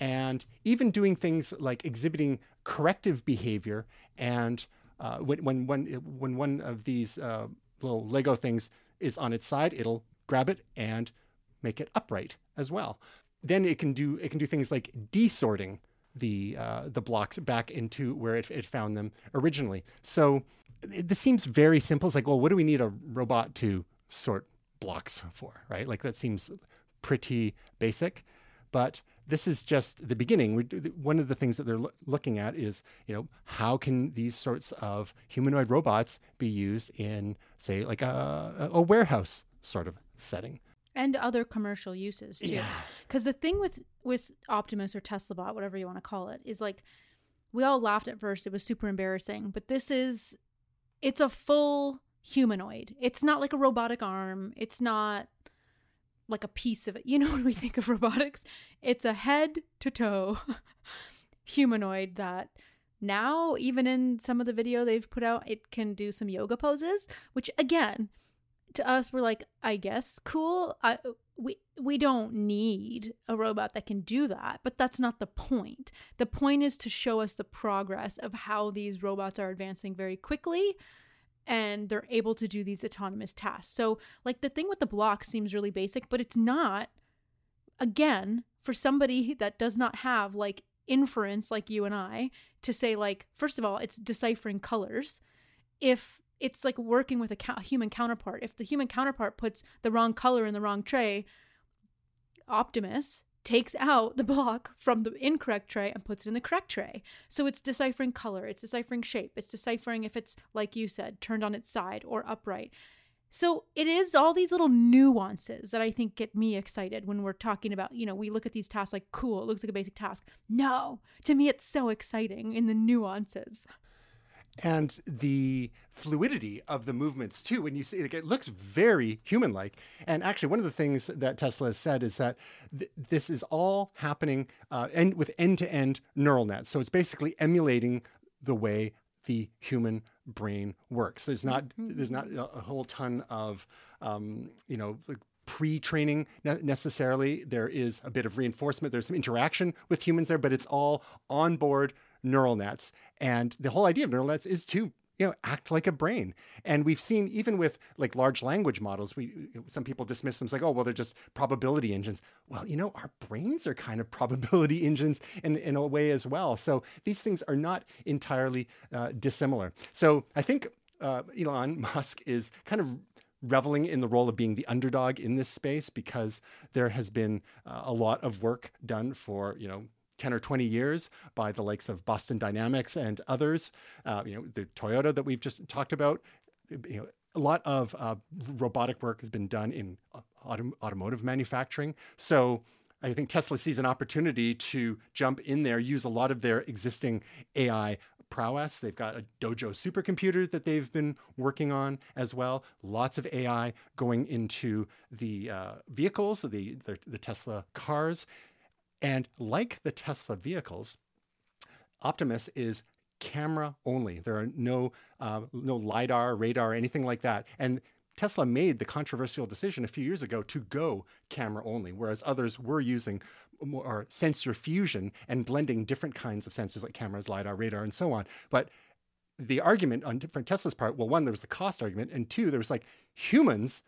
and 0.00 0.44
even 0.64 0.90
doing 0.90 1.14
things 1.14 1.52
like 1.58 1.84
exhibiting 1.84 2.38
corrective 2.64 3.24
behavior. 3.24 3.86
And 4.16 4.66
uh, 4.98 5.18
when, 5.18 5.44
when, 5.44 5.66
when, 5.66 5.86
when 6.18 6.36
one 6.36 6.60
of 6.60 6.84
these 6.84 7.18
uh, 7.18 7.48
little 7.86 8.08
Lego 8.08 8.34
things 8.34 8.70
is 9.00 9.18
on 9.18 9.32
its 9.32 9.46
side, 9.46 9.74
it'll 9.74 10.04
grab 10.26 10.48
it 10.48 10.60
and 10.76 11.10
make 11.62 11.80
it 11.80 11.90
upright 11.94 12.36
as 12.56 12.70
well. 12.70 12.98
Then 13.42 13.64
it 13.64 13.78
can 13.78 13.92
do 13.92 14.18
it 14.20 14.30
can 14.30 14.38
do 14.38 14.46
things 14.46 14.70
like 14.70 14.90
desorting 15.12 15.78
the 16.14 16.56
uh, 16.58 16.82
the 16.86 17.02
blocks 17.02 17.38
back 17.38 17.70
into 17.70 18.14
where 18.14 18.36
it, 18.36 18.50
it 18.50 18.66
found 18.66 18.96
them 18.96 19.12
originally. 19.34 19.84
So 20.02 20.42
it, 20.82 21.08
this 21.08 21.18
seems 21.18 21.44
very 21.44 21.80
simple. 21.80 22.06
It's 22.06 22.14
like, 22.14 22.26
well, 22.26 22.40
what 22.40 22.48
do 22.48 22.56
we 22.56 22.64
need 22.64 22.80
a 22.80 22.92
robot 23.12 23.54
to 23.56 23.84
sort 24.08 24.46
blocks 24.80 25.22
for, 25.32 25.64
right? 25.68 25.86
Like 25.86 26.02
that 26.02 26.16
seems 26.16 26.50
pretty 27.02 27.54
basic, 27.78 28.24
but 28.72 29.00
this 29.26 29.48
is 29.48 29.62
just 29.62 30.08
the 30.08 30.16
beginning. 30.16 30.54
We, 30.54 30.64
one 31.02 31.18
of 31.18 31.28
the 31.28 31.34
things 31.34 31.56
that 31.56 31.64
they're 31.64 31.78
lo- 31.78 31.90
looking 32.06 32.38
at 32.38 32.54
is, 32.54 32.82
you 33.06 33.14
know, 33.14 33.28
how 33.44 33.76
can 33.76 34.12
these 34.12 34.34
sorts 34.36 34.72
of 34.72 35.12
humanoid 35.28 35.70
robots 35.70 36.18
be 36.38 36.48
used 36.48 36.90
in, 36.98 37.36
say, 37.58 37.84
like 37.84 38.02
a, 38.02 38.70
a 38.72 38.82
warehouse 38.82 39.44
sort 39.62 39.88
of 39.88 39.96
setting, 40.16 40.60
and 40.94 41.14
other 41.16 41.44
commercial 41.44 41.94
uses 41.94 42.38
too. 42.38 42.60
Because 43.06 43.26
yeah. 43.26 43.32
the 43.32 43.38
thing 43.38 43.60
with 43.60 43.80
with 44.02 44.30
Optimus 44.48 44.96
or 44.96 45.00
Tesla 45.00 45.36
Bot, 45.36 45.54
whatever 45.54 45.76
you 45.76 45.86
want 45.86 45.98
to 45.98 46.02
call 46.02 46.28
it, 46.30 46.40
is 46.44 46.60
like 46.60 46.82
we 47.52 47.64
all 47.64 47.80
laughed 47.80 48.08
at 48.08 48.18
first. 48.18 48.46
It 48.46 48.52
was 48.52 48.62
super 48.62 48.88
embarrassing, 48.88 49.50
but 49.50 49.68
this 49.68 49.90
is 49.90 50.36
it's 51.02 51.20
a 51.20 51.28
full 51.28 52.00
humanoid. 52.22 52.94
It's 53.00 53.22
not 53.22 53.40
like 53.40 53.52
a 53.52 53.58
robotic 53.58 54.02
arm. 54.02 54.52
It's 54.56 54.80
not 54.80 55.28
like 56.28 56.44
a 56.44 56.48
piece 56.48 56.88
of 56.88 56.96
it. 56.96 57.02
You 57.04 57.18
know, 57.18 57.30
when 57.32 57.44
we 57.44 57.52
think 57.52 57.78
of 57.78 57.88
robotics, 57.88 58.44
it's 58.82 59.04
a 59.04 59.12
head 59.12 59.58
to 59.80 59.90
toe 59.90 60.38
humanoid 61.44 62.16
that 62.16 62.48
now, 63.00 63.56
even 63.58 63.86
in 63.86 64.18
some 64.18 64.40
of 64.40 64.46
the 64.46 64.52
video 64.52 64.84
they've 64.84 65.08
put 65.08 65.22
out, 65.22 65.48
it 65.48 65.70
can 65.70 65.94
do 65.94 66.10
some 66.12 66.28
yoga 66.28 66.56
poses, 66.56 67.06
which 67.34 67.50
again, 67.58 68.08
to 68.74 68.88
us, 68.88 69.12
we're 69.12 69.20
like, 69.20 69.44
I 69.62 69.76
guess 69.76 70.18
cool. 70.24 70.76
I, 70.82 70.98
we 71.36 71.58
we 71.80 71.98
don't 71.98 72.32
need 72.32 73.12
a 73.28 73.36
robot 73.36 73.74
that 73.74 73.86
can 73.86 74.00
do 74.00 74.26
that, 74.28 74.60
but 74.62 74.78
that's 74.78 74.98
not 74.98 75.18
the 75.18 75.26
point. 75.26 75.92
The 76.16 76.26
point 76.26 76.62
is 76.62 76.76
to 76.78 76.90
show 76.90 77.20
us 77.20 77.34
the 77.34 77.44
progress 77.44 78.16
of 78.18 78.32
how 78.32 78.70
these 78.70 79.02
robots 79.02 79.38
are 79.38 79.50
advancing 79.50 79.94
very 79.94 80.16
quickly 80.16 80.76
and 81.46 81.88
they're 81.88 82.06
able 82.10 82.34
to 82.34 82.48
do 82.48 82.64
these 82.64 82.84
autonomous 82.84 83.32
tasks. 83.32 83.72
So, 83.72 83.98
like 84.24 84.40
the 84.40 84.48
thing 84.48 84.68
with 84.68 84.80
the 84.80 84.86
block 84.86 85.24
seems 85.24 85.54
really 85.54 85.70
basic, 85.70 86.08
but 86.08 86.20
it's 86.20 86.36
not. 86.36 86.88
Again, 87.78 88.44
for 88.62 88.72
somebody 88.72 89.34
that 89.38 89.58
does 89.58 89.76
not 89.76 89.96
have 89.96 90.34
like 90.34 90.62
inference 90.86 91.50
like 91.50 91.68
you 91.68 91.84
and 91.84 91.94
I 91.94 92.30
to 92.62 92.72
say 92.72 92.96
like 92.96 93.26
first 93.34 93.58
of 93.58 93.64
all, 93.64 93.78
it's 93.78 93.96
deciphering 93.96 94.60
colors. 94.60 95.20
If 95.80 96.20
it's 96.40 96.64
like 96.64 96.78
working 96.78 97.18
with 97.18 97.32
a 97.32 97.60
human 97.62 97.90
counterpart. 97.90 98.42
If 98.42 98.56
the 98.56 98.64
human 98.64 98.88
counterpart 98.88 99.36
puts 99.36 99.62
the 99.82 99.90
wrong 99.90 100.12
color 100.12 100.44
in 100.44 100.54
the 100.54 100.60
wrong 100.60 100.82
tray, 100.82 101.24
Optimus 102.48 103.24
takes 103.46 103.76
out 103.78 104.16
the 104.16 104.24
block 104.24 104.72
from 104.76 105.04
the 105.04 105.14
incorrect 105.24 105.68
tray 105.68 105.92
and 105.92 106.04
puts 106.04 106.26
it 106.26 106.28
in 106.28 106.34
the 106.34 106.40
correct 106.40 106.68
tray. 106.68 107.02
So 107.28 107.46
it's 107.46 107.60
deciphering 107.60 108.10
color, 108.10 108.44
it's 108.44 108.60
deciphering 108.60 109.02
shape, 109.02 109.32
it's 109.36 109.46
deciphering 109.46 110.02
if 110.02 110.16
it's, 110.16 110.34
like 110.52 110.74
you 110.74 110.88
said, 110.88 111.20
turned 111.20 111.44
on 111.44 111.54
its 111.54 111.70
side 111.70 112.02
or 112.06 112.28
upright. 112.28 112.72
So 113.30 113.64
it 113.76 113.86
is 113.86 114.16
all 114.16 114.34
these 114.34 114.50
little 114.50 114.68
nuances 114.68 115.70
that 115.70 115.80
I 115.80 115.92
think 115.92 116.16
get 116.16 116.34
me 116.34 116.56
excited 116.56 117.06
when 117.06 117.22
we're 117.22 117.32
talking 117.32 117.72
about, 117.72 117.94
you 117.94 118.04
know, 118.04 118.14
we 118.14 118.30
look 118.30 118.46
at 118.46 118.52
these 118.52 118.66
tasks 118.66 118.92
like, 118.92 119.12
cool, 119.12 119.42
it 119.42 119.46
looks 119.46 119.62
like 119.62 119.70
a 119.70 119.74
basic 119.74 119.94
task. 119.94 120.26
No, 120.48 121.00
to 121.24 121.34
me, 121.34 121.48
it's 121.48 121.64
so 121.64 121.88
exciting 121.88 122.52
in 122.52 122.66
the 122.66 122.74
nuances 122.74 123.64
and 124.62 125.00
the 125.06 125.70
fluidity 125.90 126.62
of 126.68 126.86
the 126.86 126.92
movements 126.92 127.42
too 127.42 127.62
when 127.62 127.74
you 127.74 127.82
see 127.82 127.98
it, 127.98 128.12
it 128.12 128.24
looks 128.24 128.48
very 128.48 129.20
human 129.24 129.52
like 129.52 129.76
and 130.06 130.22
actually 130.22 130.48
one 130.48 130.58
of 130.58 130.64
the 130.64 130.70
things 130.70 131.06
that 131.08 131.38
tesla 131.38 131.68
has 131.68 131.78
said 131.78 132.02
is 132.02 132.16
that 132.16 132.36
th- 132.76 132.90
this 132.96 133.30
is 133.30 133.42
all 133.44 133.90
happening 133.94 134.46
uh, 134.70 134.88
and 134.94 135.14
with 135.14 135.30
end-to-end 135.38 136.00
neural 136.14 136.44
nets. 136.44 136.70
So 136.70 136.80
it's 136.80 136.88
basically 136.88 137.34
emulating 137.38 138.02
the 138.42 138.54
way 138.54 138.92
the 139.26 139.48
human 139.58 140.02
brain 140.26 140.74
works. 140.90 141.24
There's 141.24 141.44
not 141.44 141.64
there's 141.76 142.10
not 142.10 142.28
a, 142.32 142.60
whole 142.60 142.84
ton 142.84 143.24
of 143.28 143.66
um, 144.00 144.50
you 144.68 144.76
know 144.76 144.98
pre-training 145.46 146.26
necessarily. 146.44 147.44
There 147.44 147.68
is 147.68 148.00
a 148.04 148.10
bit 148.10 148.26
of 148.26 148.36
reinforcement. 148.36 148.92
There's 148.92 149.06
some 149.06 149.16
interaction 149.16 149.74
with 149.88 150.06
humans 150.06 150.28
there 150.28 150.38
but 150.38 150.52
it's 150.52 150.66
all 150.66 151.02
on 151.28 151.56
board 151.56 151.92
neural 152.26 152.56
nets. 152.56 152.92
And 153.20 153.56
the 153.58 153.70
whole 153.70 153.86
idea 153.86 154.04
of 154.04 154.10
neural 154.10 154.26
nets 154.26 154.46
is 154.46 154.64
to 154.66 154.92
you 155.18 155.26
know 155.26 155.34
act 155.44 155.70
like 155.70 155.86
a 155.86 155.92
brain. 155.92 156.34
And 156.64 156.84
we've 156.84 157.00
seen 157.00 157.28
even 157.28 157.56
with 157.56 157.78
like 157.96 158.14
large 158.14 158.42
language 158.42 158.80
models 158.80 159.16
we 159.16 159.48
some 159.66 159.84
people 159.84 160.04
dismiss 160.04 160.38
them 160.38 160.46
as 160.46 160.52
like 160.52 160.62
oh 160.62 160.70
well 160.70 160.84
they're 160.84 160.92
just 160.92 161.16
probability 161.34 161.94
engines. 161.94 162.20
Well 162.48 162.66
you 162.66 162.76
know 162.76 162.92
our 162.96 163.10
brains 163.26 163.66
are 163.66 163.74
kind 163.74 164.00
of 164.00 164.10
probability 164.18 164.84
engines 164.84 165.20
in, 165.42 165.56
in 165.56 165.76
a 165.76 165.86
way 165.86 166.10
as 166.10 166.26
well. 166.26 166.56
So 166.56 166.82
these 167.04 167.22
things 167.22 167.42
are 167.42 167.56
not 167.56 167.84
entirely 168.04 168.68
uh, 168.92 169.12
dissimilar. 169.18 169.72
So 169.92 170.24
i 170.34 170.42
think 170.42 170.68
uh, 171.00 171.22
elon 171.38 171.80
musk 171.94 172.22
is 172.26 172.50
kind 172.64 172.80
of 172.80 172.98
reveling 173.42 173.84
in 173.84 174.00
the 174.00 174.08
role 174.08 174.28
of 174.28 174.36
being 174.36 174.54
the 174.54 174.66
underdog 174.66 175.20
in 175.20 175.36
this 175.36 175.48
space 175.48 175.90
because 175.90 176.40
there 176.72 176.88
has 176.88 177.10
been 177.10 177.42
uh, 177.66 177.82
a 177.84 177.92
lot 177.92 178.22
of 178.24 178.42
work 178.42 178.72
done 178.84 179.12
for 179.12 179.56
you 179.58 179.68
know 179.68 179.84
10 180.18 180.32
or 180.32 180.38
20 180.38 180.64
years 180.64 181.10
by 181.34 181.52
the 181.52 181.62
likes 181.62 181.88
of 181.88 182.04
Boston 182.04 182.38
Dynamics 182.38 182.96
and 182.96 183.20
others. 183.28 183.70
Uh, 184.04 184.22
you 184.26 184.34
know, 184.34 184.44
the 184.54 184.66
Toyota 184.76 185.14
that 185.14 185.24
we've 185.24 185.40
just 185.40 185.66
talked 185.68 185.92
about. 185.92 186.20
You 186.70 186.98
know, 186.98 187.06
a 187.34 187.40
lot 187.40 187.62
of 187.64 187.94
uh, 187.98 188.16
robotic 188.56 189.02
work 189.02 189.20
has 189.20 189.30
been 189.30 189.46
done 189.46 189.72
in 189.72 189.98
uh, 190.14 190.20
autom- 190.46 190.72
automotive 190.82 191.22
manufacturing. 191.22 191.94
So 192.16 192.62
I 193.02 193.12
think 193.12 193.28
Tesla 193.28 193.58
sees 193.58 193.78
an 193.78 193.86
opportunity 193.86 194.54
to 194.54 194.98
jump 195.12 195.40
in 195.40 195.62
there, 195.62 195.78
use 195.78 196.04
a 196.04 196.08
lot 196.08 196.30
of 196.30 196.40
their 196.40 196.60
existing 196.62 197.22
AI 197.54 197.98
prowess. 198.30 198.80
They've 198.80 198.96
got 198.96 199.16
a 199.16 199.24
Dojo 199.40 199.70
supercomputer 199.70 200.50
that 200.50 200.64
they've 200.64 200.90
been 200.92 201.16
working 201.36 201.70
on 201.70 201.98
as 202.16 202.34
well. 202.34 202.64
Lots 202.82 203.18
of 203.18 203.26
AI 203.32 203.72
going 203.96 204.26
into 204.26 204.86
the 205.10 205.50
uh, 205.50 205.72
vehicles, 205.88 206.42
the, 206.42 206.76
the, 206.84 206.98
the 207.06 207.18
Tesla 207.18 207.64
cars. 207.74 208.26
And 209.02 209.28
like 209.38 209.82
the 209.82 209.92
Tesla 209.92 210.36
vehicles, 210.36 210.98
Optimus 212.02 212.48
is 212.54 212.82
camera 213.18 213.76
only. 213.84 214.18
There 214.18 214.36
are 214.36 214.48
no 214.54 214.92
uh, 215.20 215.42
no 215.52 215.76
lidar, 215.76 216.36
radar, 216.36 216.74
anything 216.74 217.04
like 217.04 217.22
that. 217.22 217.46
And 217.58 217.80
Tesla 218.16 218.46
made 218.46 218.78
the 218.78 218.84
controversial 218.84 219.46
decision 219.46 219.84
a 219.84 219.88
few 219.88 220.04
years 220.04 220.22
ago 220.22 220.42
to 220.42 220.60
go 220.60 221.04
camera 221.28 221.62
only, 221.64 221.92
whereas 221.92 222.22
others 222.26 222.58
were 222.58 222.80
using 222.80 223.20
more 223.62 224.06
sensor 224.08 224.54
fusion 224.54 225.12
and 225.28 225.44
blending 225.44 225.84
different 225.84 226.14
kinds 226.14 226.46
of 226.46 226.52
sensors 226.52 226.82
like 226.82 226.94
cameras, 226.94 227.28
lidar, 227.28 227.54
radar, 227.54 227.82
and 227.82 227.92
so 227.92 228.12
on. 228.12 228.26
But 228.50 228.68
the 229.38 229.60
argument 229.60 230.04
on 230.04 230.18
different 230.18 230.48
Tesla's 230.48 230.74
part, 230.74 230.96
well, 230.96 231.08
one, 231.08 231.24
there 231.24 231.32
was 231.32 231.40
the 231.40 231.46
cost 231.46 231.82
argument, 231.82 232.10
and 232.12 232.28
two, 232.28 232.50
there 232.50 232.60
was 232.60 232.70
like 232.70 232.86
humans 233.14 233.82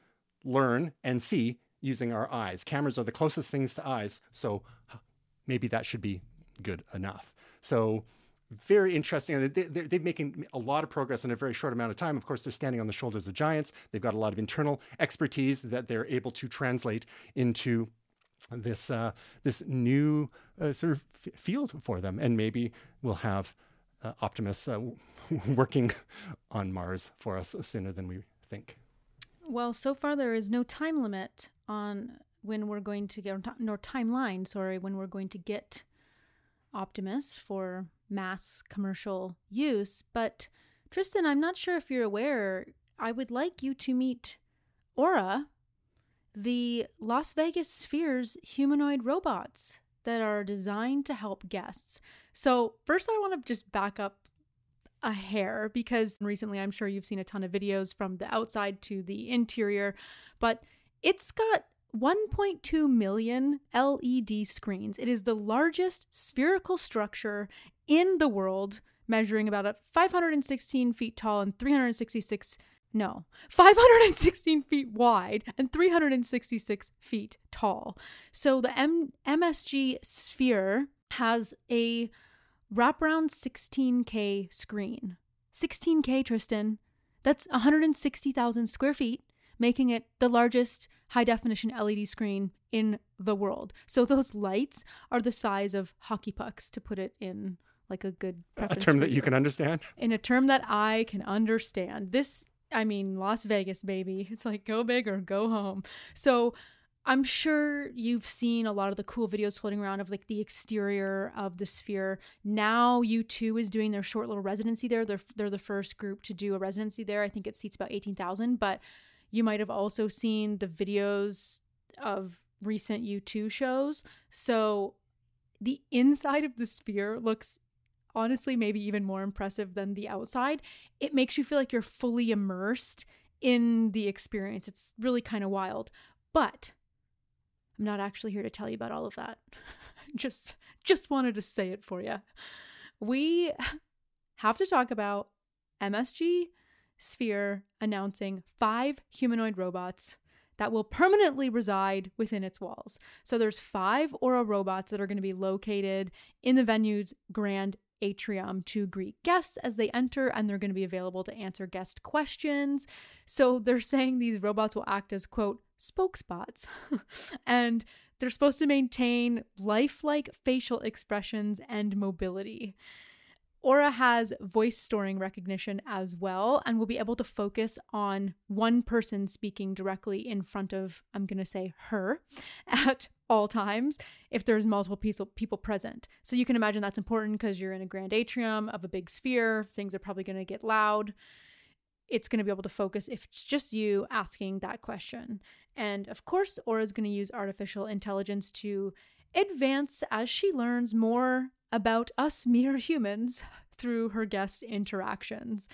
learn 0.45 0.93
and 1.03 1.23
see 1.23 1.59
using 1.81 2.13
our 2.13 2.31
eyes. 2.33 2.65
Cameras 2.65 2.99
are 2.99 3.05
the 3.05 3.13
closest 3.13 3.51
things 3.51 3.75
to 3.75 3.87
eyes, 3.87 4.21
so 4.33 4.63
maybe 5.47 5.69
that 5.69 5.87
should 5.87 6.01
be 6.01 6.21
good 6.63 6.85
enough. 6.93 7.33
So 7.61 8.05
very 8.51 8.97
interesting. 8.97 9.49
They, 9.53 9.97
are 9.97 10.01
making 10.01 10.47
a 10.55 10.59
lot 10.59 10.83
of 10.83 10.91
progress 10.91 11.25
in 11.25 11.31
a 11.31 11.37
very 11.37 11.53
short 11.53 11.73
amount 11.73 11.91
of 11.91 11.97
time. 11.97 12.17
Of 12.17 12.25
course, 12.25 12.45
they're 12.45 12.53
standing 12.53 12.81
on 12.81 12.87
the 12.87 12.93
shoulders 12.93 13.29
of 13.29 13.35
giants. 13.35 13.73
They've 13.91 14.01
got 14.01 14.15
a 14.15 14.19
lot 14.19 14.33
of 14.33 14.39
internal 14.39 14.81
expertise 14.99 15.63
that 15.63 15.89
they're 15.89 16.07
able 16.07 16.31
to 16.33 16.49
translate 16.49 17.05
into 17.35 17.89
this 18.51 18.89
uh, 18.89 19.13
this 19.43 19.63
new 19.67 20.31
uh, 20.61 20.73
sort 20.73 20.93
of 20.93 21.05
f- 21.15 21.35
field 21.35 21.73
for 21.83 22.01
them, 22.01 22.19
and 22.19 22.37
maybe 22.37 22.73
we'll 23.03 23.15
have 23.15 23.55
uh, 24.03 24.13
Optimus 24.23 24.69
uh, 24.69 24.81
working 25.49 25.91
on 26.51 26.73
Mars 26.73 27.11
for 27.17 27.37
us 27.37 27.55
sooner 27.61 27.93
than 27.93 28.09
we 28.09 28.23
think. 28.43 28.79
Well, 29.51 29.73
so 29.73 29.95
far 29.95 30.15
there 30.15 30.35
is 30.35 30.51
no 30.51 30.63
time 30.63 31.03
limit 31.03 31.49
on 31.67 32.19
when 32.43 32.69
we're 32.69 32.81
going 32.81 33.09
to 33.09 33.23
get, 33.23 33.35
nor 33.59 33.79
timeline, 33.79 34.47
sorry, 34.47 34.77
when 34.77 34.97
we're 34.97 35.07
going 35.07 35.31
to 35.31 35.39
get 35.39 35.85
Optimus 36.75 37.39
for 37.39 37.87
mass 38.11 38.63
commercial 38.69 39.37
use. 39.49 40.05
But 40.13 40.49
Tristan, 40.91 41.25
I'm 41.25 41.41
not 41.41 41.57
sure 41.57 41.79
if 41.79 41.91
you're 41.91 42.05
aware, 42.05 42.67
I 42.99 43.11
would 43.11 43.31
like 43.31 43.63
you 43.63 43.73
to 43.73 43.95
meet 43.95 44.37
Aura, 44.97 45.47
the 46.35 46.87
Las 47.01 47.33
Vegas 47.33 47.71
Sphere's 47.71 48.37
humanoid 48.43 49.07
robots 49.07 49.81
that 50.05 50.21
are 50.21 50.45
designed 50.45 51.07
to 51.07 51.15
help 51.15 51.49
guests. 51.49 52.03
So, 52.35 52.75
first, 52.85 53.09
I 53.11 53.19
want 53.19 53.33
to 53.33 53.49
just 53.49 53.73
back 53.73 53.99
up 53.99 54.19
a 55.03 55.13
hair 55.13 55.71
because 55.73 56.19
recently 56.21 56.59
I'm 56.59 56.71
sure 56.71 56.89
you've 56.89 57.05
seen 57.05 57.19
a 57.19 57.25
ton 57.25 57.45
of 57.45 57.53
videos 57.53 57.95
from 57.97 58.17
the 58.17 58.33
outside 58.35 58.83
to 58.83 59.03
the 59.03 59.31
interior, 59.31 59.95
but 60.41 60.63
it's 61.03 61.31
got 61.31 61.65
1.2 61.97 62.89
million 62.89 63.61
LED 63.75 64.47
screens. 64.47 64.99
It 64.99 65.09
is 65.09 65.23
the 65.23 65.35
largest 65.35 66.07
spherical 66.11 66.77
structure 66.77 67.49
in 67.87 68.19
the 68.19 68.29
world, 68.29 68.81
measuring 69.07 69.49
about 69.49 69.77
516 69.93 70.93
feet 70.93 71.17
tall 71.17 71.41
and 71.41 71.59
366 71.59 72.59
no, 72.93 73.27
516 73.51 74.63
feet 74.63 74.91
wide 74.93 75.45
and 75.59 75.71
366 75.71 76.91
feet 76.99 77.37
tall. 77.51 77.99
So 78.33 78.63
the 78.63 78.77
M- 78.79 79.13
MSG 79.27 79.99
Sphere 80.03 80.89
has 81.13 81.55
a 81.71 82.11
wraparound 82.75 83.31
16K 83.31 84.53
screen. 84.53 85.17
16K, 85.53 86.25
Tristan. 86.25 86.79
That's 87.23 87.49
160,000 87.49 88.67
square 88.69 88.95
feet, 88.95 89.23
making 89.59 89.91
it 89.91 90.07
the 90.19 90.29
largest 90.29 90.89
high 91.09 91.25
definition 91.25 91.73
LED 91.77 92.07
screen 92.07 92.53
in 92.71 92.99
the 93.19 93.35
world. 93.35 93.73
So 93.87 94.05
those 94.05 94.35
lights 94.35 94.85
are 95.11 95.21
the 95.21 95.33
size 95.33 95.75
of 95.75 95.93
hockey 95.99 96.33
pucks, 96.33 96.71
to 96.71 96.81
put 96.81 96.99
it 96.99 97.15
in 97.21 97.57
like 97.91 98.05
a 98.05 98.13
good 98.13 98.45
a 98.57 98.77
term 98.77 98.99
that 98.99 99.11
you 99.11 99.23
can 99.23 99.35
understand. 99.35 99.81
In 99.97 100.13
a 100.13 100.19
term 100.19 100.47
that 100.47 100.63
I 100.69 101.07
can 101.09 101.23
understand. 101.23 102.13
This, 102.13 102.45
I 102.71 102.85
mean, 102.85 103.17
Las 103.17 103.45
Vegas, 103.45 103.83
baby. 103.83 104.29
It's 104.31 104.45
like 104.45 104.65
go 104.65 104.85
big 104.85 105.09
or 105.09 105.19
go 105.19 105.49
home. 105.49 105.83
So 106.15 106.55
I'm 107.09 107.25
sure 107.25 107.89
you've 107.95 108.27
seen 108.27 108.67
a 108.67 108.73
lot 108.73 108.91
of 108.91 108.97
the 108.97 109.03
cool 109.03 109.31
videos 109.31 109.59
floating 109.59 109.81
around 109.81 110.01
of 110.01 110.11
like 110.11 110.27
the 110.27 110.43
exterior 110.43 111.33
of 111.39 111.57
the 111.57 111.65
sphere. 111.65 112.19
Now 112.45 113.01
U2 113.01 113.59
is 113.59 113.71
doing 113.71 113.93
their 113.93 114.03
short 114.03 114.29
little 114.29 114.43
residency 114.43 114.89
there. 114.89 115.07
They're 115.07 115.21
they're 115.35 115.49
the 115.49 115.59
first 115.59 115.97
group 115.97 116.21
to 116.25 116.35
do 116.35 116.55
a 116.55 116.59
residency 116.59 117.05
there. 117.05 117.23
I 117.23 117.31
think 117.31 117.47
it 117.47 117.57
seats 117.57 117.77
about 117.77 117.93
18,000, 117.93 118.61
but 118.61 118.81
you 119.31 119.43
might 119.43 119.59
have 119.59 119.71
also 119.71 120.07
seen 120.07 120.59
the 120.59 120.67
videos 120.67 121.61
of 122.03 122.43
recent 122.63 123.03
U2 123.03 123.51
shows. 123.51 124.05
So 124.29 124.93
the 125.63 125.81
inside 125.91 126.45
of 126.45 126.57
the 126.59 126.67
sphere 126.67 127.19
looks 127.19 127.59
honestly 128.15 128.55
maybe 128.55 128.85
even 128.87 129.03
more 129.03 129.23
impressive 129.23 129.73
than 129.73 129.95
the 129.95 130.11
outside. 130.11 130.61
It 131.01 131.15
makes 131.15 131.39
you 131.39 131.45
feel 131.45 131.57
like 131.57 131.73
you're 131.73 131.81
fully 131.81 132.31
immersed 132.31 133.07
in 133.41 133.93
the 133.93 134.09
experience. 134.09 134.69
It's 134.69 134.93
really 134.99 135.23
kind 135.23 135.43
of 135.43 135.49
wild. 135.49 135.91
But 136.35 136.73
I'm 137.79 137.85
not 137.85 138.01
actually 138.01 138.33
here 138.33 138.43
to 138.43 138.51
tell 138.51 138.69
you 138.69 138.75
about 138.75 138.93
all 138.93 139.07
of 139.07 139.15
that. 139.17 139.39
just 140.17 140.55
just 140.85 141.11
wanted 141.11 141.35
to 141.35 141.43
say 141.43 141.71
it 141.71 141.85
for 141.85 142.03
you. 142.03 142.17
We 143.01 143.53
have 144.37 144.59
to 144.59 144.67
talk 144.67 144.91
about 144.91 145.29
MSG 145.83 146.45
Sphere 146.99 147.63
announcing 147.81 148.43
five 148.59 148.99
humanoid 149.09 149.57
robots 149.57 150.17
that 150.57 150.73
will 150.73 150.83
permanently 150.83 151.49
reside 151.49 152.11
within 152.17 152.43
its 152.43 152.61
walls. 152.61 152.99
So 153.23 153.39
there's 153.39 153.61
five 153.61 154.15
Aura 154.21 154.43
robots 154.43 154.91
that 154.91 155.01
are 155.01 155.07
going 155.07 155.17
to 155.17 155.23
be 155.23 155.33
located 155.33 156.11
in 156.43 156.57
the 156.57 156.65
venue's 156.65 157.15
grand 157.31 157.77
atrium 158.03 158.63
to 158.63 158.87
greet 158.87 159.17
guests 159.23 159.57
as 159.59 159.77
they 159.77 159.91
enter 159.91 160.29
and 160.29 160.49
they're 160.49 160.59
going 160.59 160.71
to 160.71 160.75
be 160.75 160.85
available 160.85 161.25
to 161.25 161.35
answer 161.35 161.67
guest 161.67 162.03
questions. 162.03 162.87
So 163.27 163.59
they're 163.59 163.81
saying 163.81 164.19
these 164.19 164.43
robots 164.43 164.75
will 164.75 164.85
act 164.87 165.13
as 165.13 165.27
quote 165.27 165.61
spokesbots. 165.79 166.67
and 167.47 167.85
they're 168.19 168.31
supposed 168.31 168.59
to 168.59 168.67
maintain 168.67 169.45
lifelike 169.59 170.31
facial 170.45 170.81
expressions 170.81 171.61
and 171.69 171.97
mobility. 171.97 172.77
Aura 173.63 173.91
has 173.91 174.33
voice 174.41 174.79
storing 174.79 175.19
recognition 175.19 175.83
as 175.87 176.15
well 176.15 176.63
and 176.65 176.79
will 176.79 176.87
be 176.87 176.99
able 176.99 177.17
to 177.17 177.25
focus 177.25 177.79
on 177.93 178.35
one 178.47 178.83
person 178.83 179.27
speaking 179.27 179.75
directly 179.75 180.27
in 180.27 180.43
front 180.43 180.73
of, 180.73 181.03
I'm 181.13 181.27
going 181.27 181.39
to 181.39 181.45
say 181.45 181.75
her, 181.89 182.23
at 182.69 183.09
all 183.29 183.49
times 183.49 183.99
if 184.31 184.45
there's 184.45 184.67
multiple 184.67 184.97
people 184.97 185.59
present. 185.59 186.09
So 186.23 186.37
you 186.37 186.45
can 186.45 186.57
imagine 186.57 186.83
that's 186.83 186.99
important 186.99 187.39
because 187.39 187.61
you're 187.61 187.73
in 187.73 187.83
a 187.83 187.87
grand 187.87 188.13
atrium 188.13 188.69
of 188.71 188.85
a 188.85 188.89
big 188.89 189.11
sphere, 189.11 189.67
things 189.75 189.95
are 189.95 189.99
probably 189.99 190.25
going 190.25 190.39
to 190.39 190.45
get 190.45 190.65
loud. 190.65 191.13
It's 192.09 192.29
going 192.29 192.39
to 192.39 192.45
be 192.45 192.51
able 192.51 192.63
to 192.63 192.71
focus 192.71 193.09
if 193.09 193.25
it's 193.25 193.45
just 193.45 193.73
you 193.73 194.07
asking 194.11 194.61
that 194.61 194.81
question. 194.81 195.41
And 195.77 196.09
of 196.09 196.25
course, 196.25 196.59
Aura 196.65 196.83
is 196.83 196.93
going 196.93 197.05
to 197.05 197.15
use 197.15 197.31
artificial 197.33 197.87
intelligence 197.87 198.51
to 198.53 198.95
advance 199.35 200.03
as 200.11 200.31
she 200.31 200.53
learns 200.53 200.95
more 200.95 201.49
about 201.73 202.11
us 202.17 202.47
mere 202.47 202.77
humans 202.77 203.43
through 203.77 204.11
her 204.11 204.25
guest 204.25 204.63
interactions. 204.63 205.69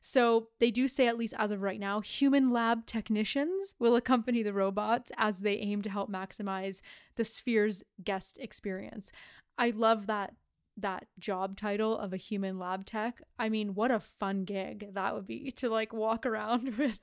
So 0.00 0.48
they 0.58 0.72
do 0.72 0.88
say, 0.88 1.06
at 1.06 1.16
least 1.16 1.34
as 1.38 1.52
of 1.52 1.62
right 1.62 1.78
now, 1.78 2.00
human 2.00 2.50
lab 2.50 2.86
technicians 2.86 3.76
will 3.78 3.94
accompany 3.94 4.42
the 4.42 4.52
robots 4.52 5.12
as 5.16 5.40
they 5.40 5.54
aim 5.54 5.80
to 5.82 5.90
help 5.90 6.10
maximize 6.10 6.82
the 7.14 7.24
sphere's 7.24 7.84
guest 8.02 8.38
experience. 8.40 9.12
I 9.56 9.70
love 9.70 10.06
that 10.08 10.34
that 10.78 11.06
job 11.18 11.56
title 11.56 11.98
of 11.98 12.12
a 12.12 12.16
human 12.16 12.58
lab 12.58 12.86
tech. 12.86 13.20
I 13.38 13.50
mean, 13.50 13.74
what 13.74 13.90
a 13.90 14.00
fun 14.00 14.44
gig 14.44 14.94
that 14.94 15.14
would 15.14 15.26
be 15.26 15.50
to 15.52 15.68
like 15.68 15.92
walk 15.92 16.24
around 16.24 16.76
with 16.78 16.98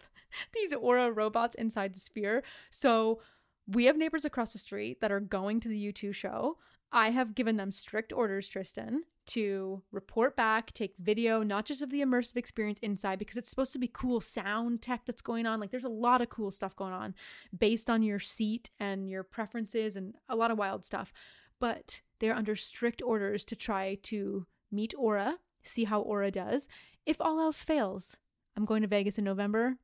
these 0.53 0.73
aura 0.73 1.11
robots 1.11 1.55
inside 1.55 1.93
the 1.93 1.99
sphere. 1.99 2.43
So 2.71 3.21
we 3.67 3.85
have 3.85 3.95
neighbors 3.95 4.25
across 4.25 4.53
the 4.53 4.59
street 4.59 5.01
that 5.01 5.11
are 5.11 5.19
going 5.19 5.59
to 5.59 5.69
the 5.69 5.93
U2 5.93 6.13
show. 6.15 6.57
I 6.91 7.11
have 7.11 7.35
given 7.35 7.57
them 7.57 7.71
strict 7.71 8.11
orders, 8.11 8.47
Tristan, 8.47 9.03
to 9.27 9.83
report 9.91 10.35
back, 10.35 10.73
take 10.73 10.95
video, 10.99 11.43
not 11.43 11.65
just 11.65 11.83
of 11.83 11.91
the 11.91 12.01
immersive 12.01 12.35
experience 12.35 12.79
inside, 12.79 13.19
because 13.19 13.37
it's 13.37 13.49
supposed 13.49 13.73
to 13.73 13.79
be 13.79 13.89
cool 13.91 14.21
sound 14.21 14.81
tech 14.81 15.01
that's 15.05 15.21
going 15.21 15.45
on. 15.45 15.59
Like 15.59 15.69
there's 15.69 15.83
a 15.83 15.89
lot 15.89 16.21
of 16.21 16.29
cool 16.29 16.49
stuff 16.49 16.75
going 16.75 16.93
on 16.93 17.13
based 17.55 17.89
on 17.89 18.01
your 18.01 18.19
seat 18.19 18.71
and 18.79 19.07
your 19.07 19.23
preferences 19.23 19.95
and 19.95 20.15
a 20.29 20.35
lot 20.35 20.49
of 20.49 20.57
wild 20.57 20.83
stuff. 20.83 21.13
But 21.59 22.01
they're 22.19 22.35
under 22.35 22.55
strict 22.55 23.01
orders 23.03 23.45
to 23.45 23.55
try 23.55 23.99
to 24.03 24.47
meet 24.71 24.95
Aura, 24.97 25.37
see 25.63 25.83
how 25.83 26.01
Aura 26.01 26.31
does. 26.31 26.67
If 27.05 27.21
all 27.21 27.39
else 27.39 27.63
fails, 27.63 28.17
I'm 28.57 28.65
going 28.65 28.81
to 28.81 28.87
Vegas 28.87 29.17
in 29.17 29.23
November 29.23 29.77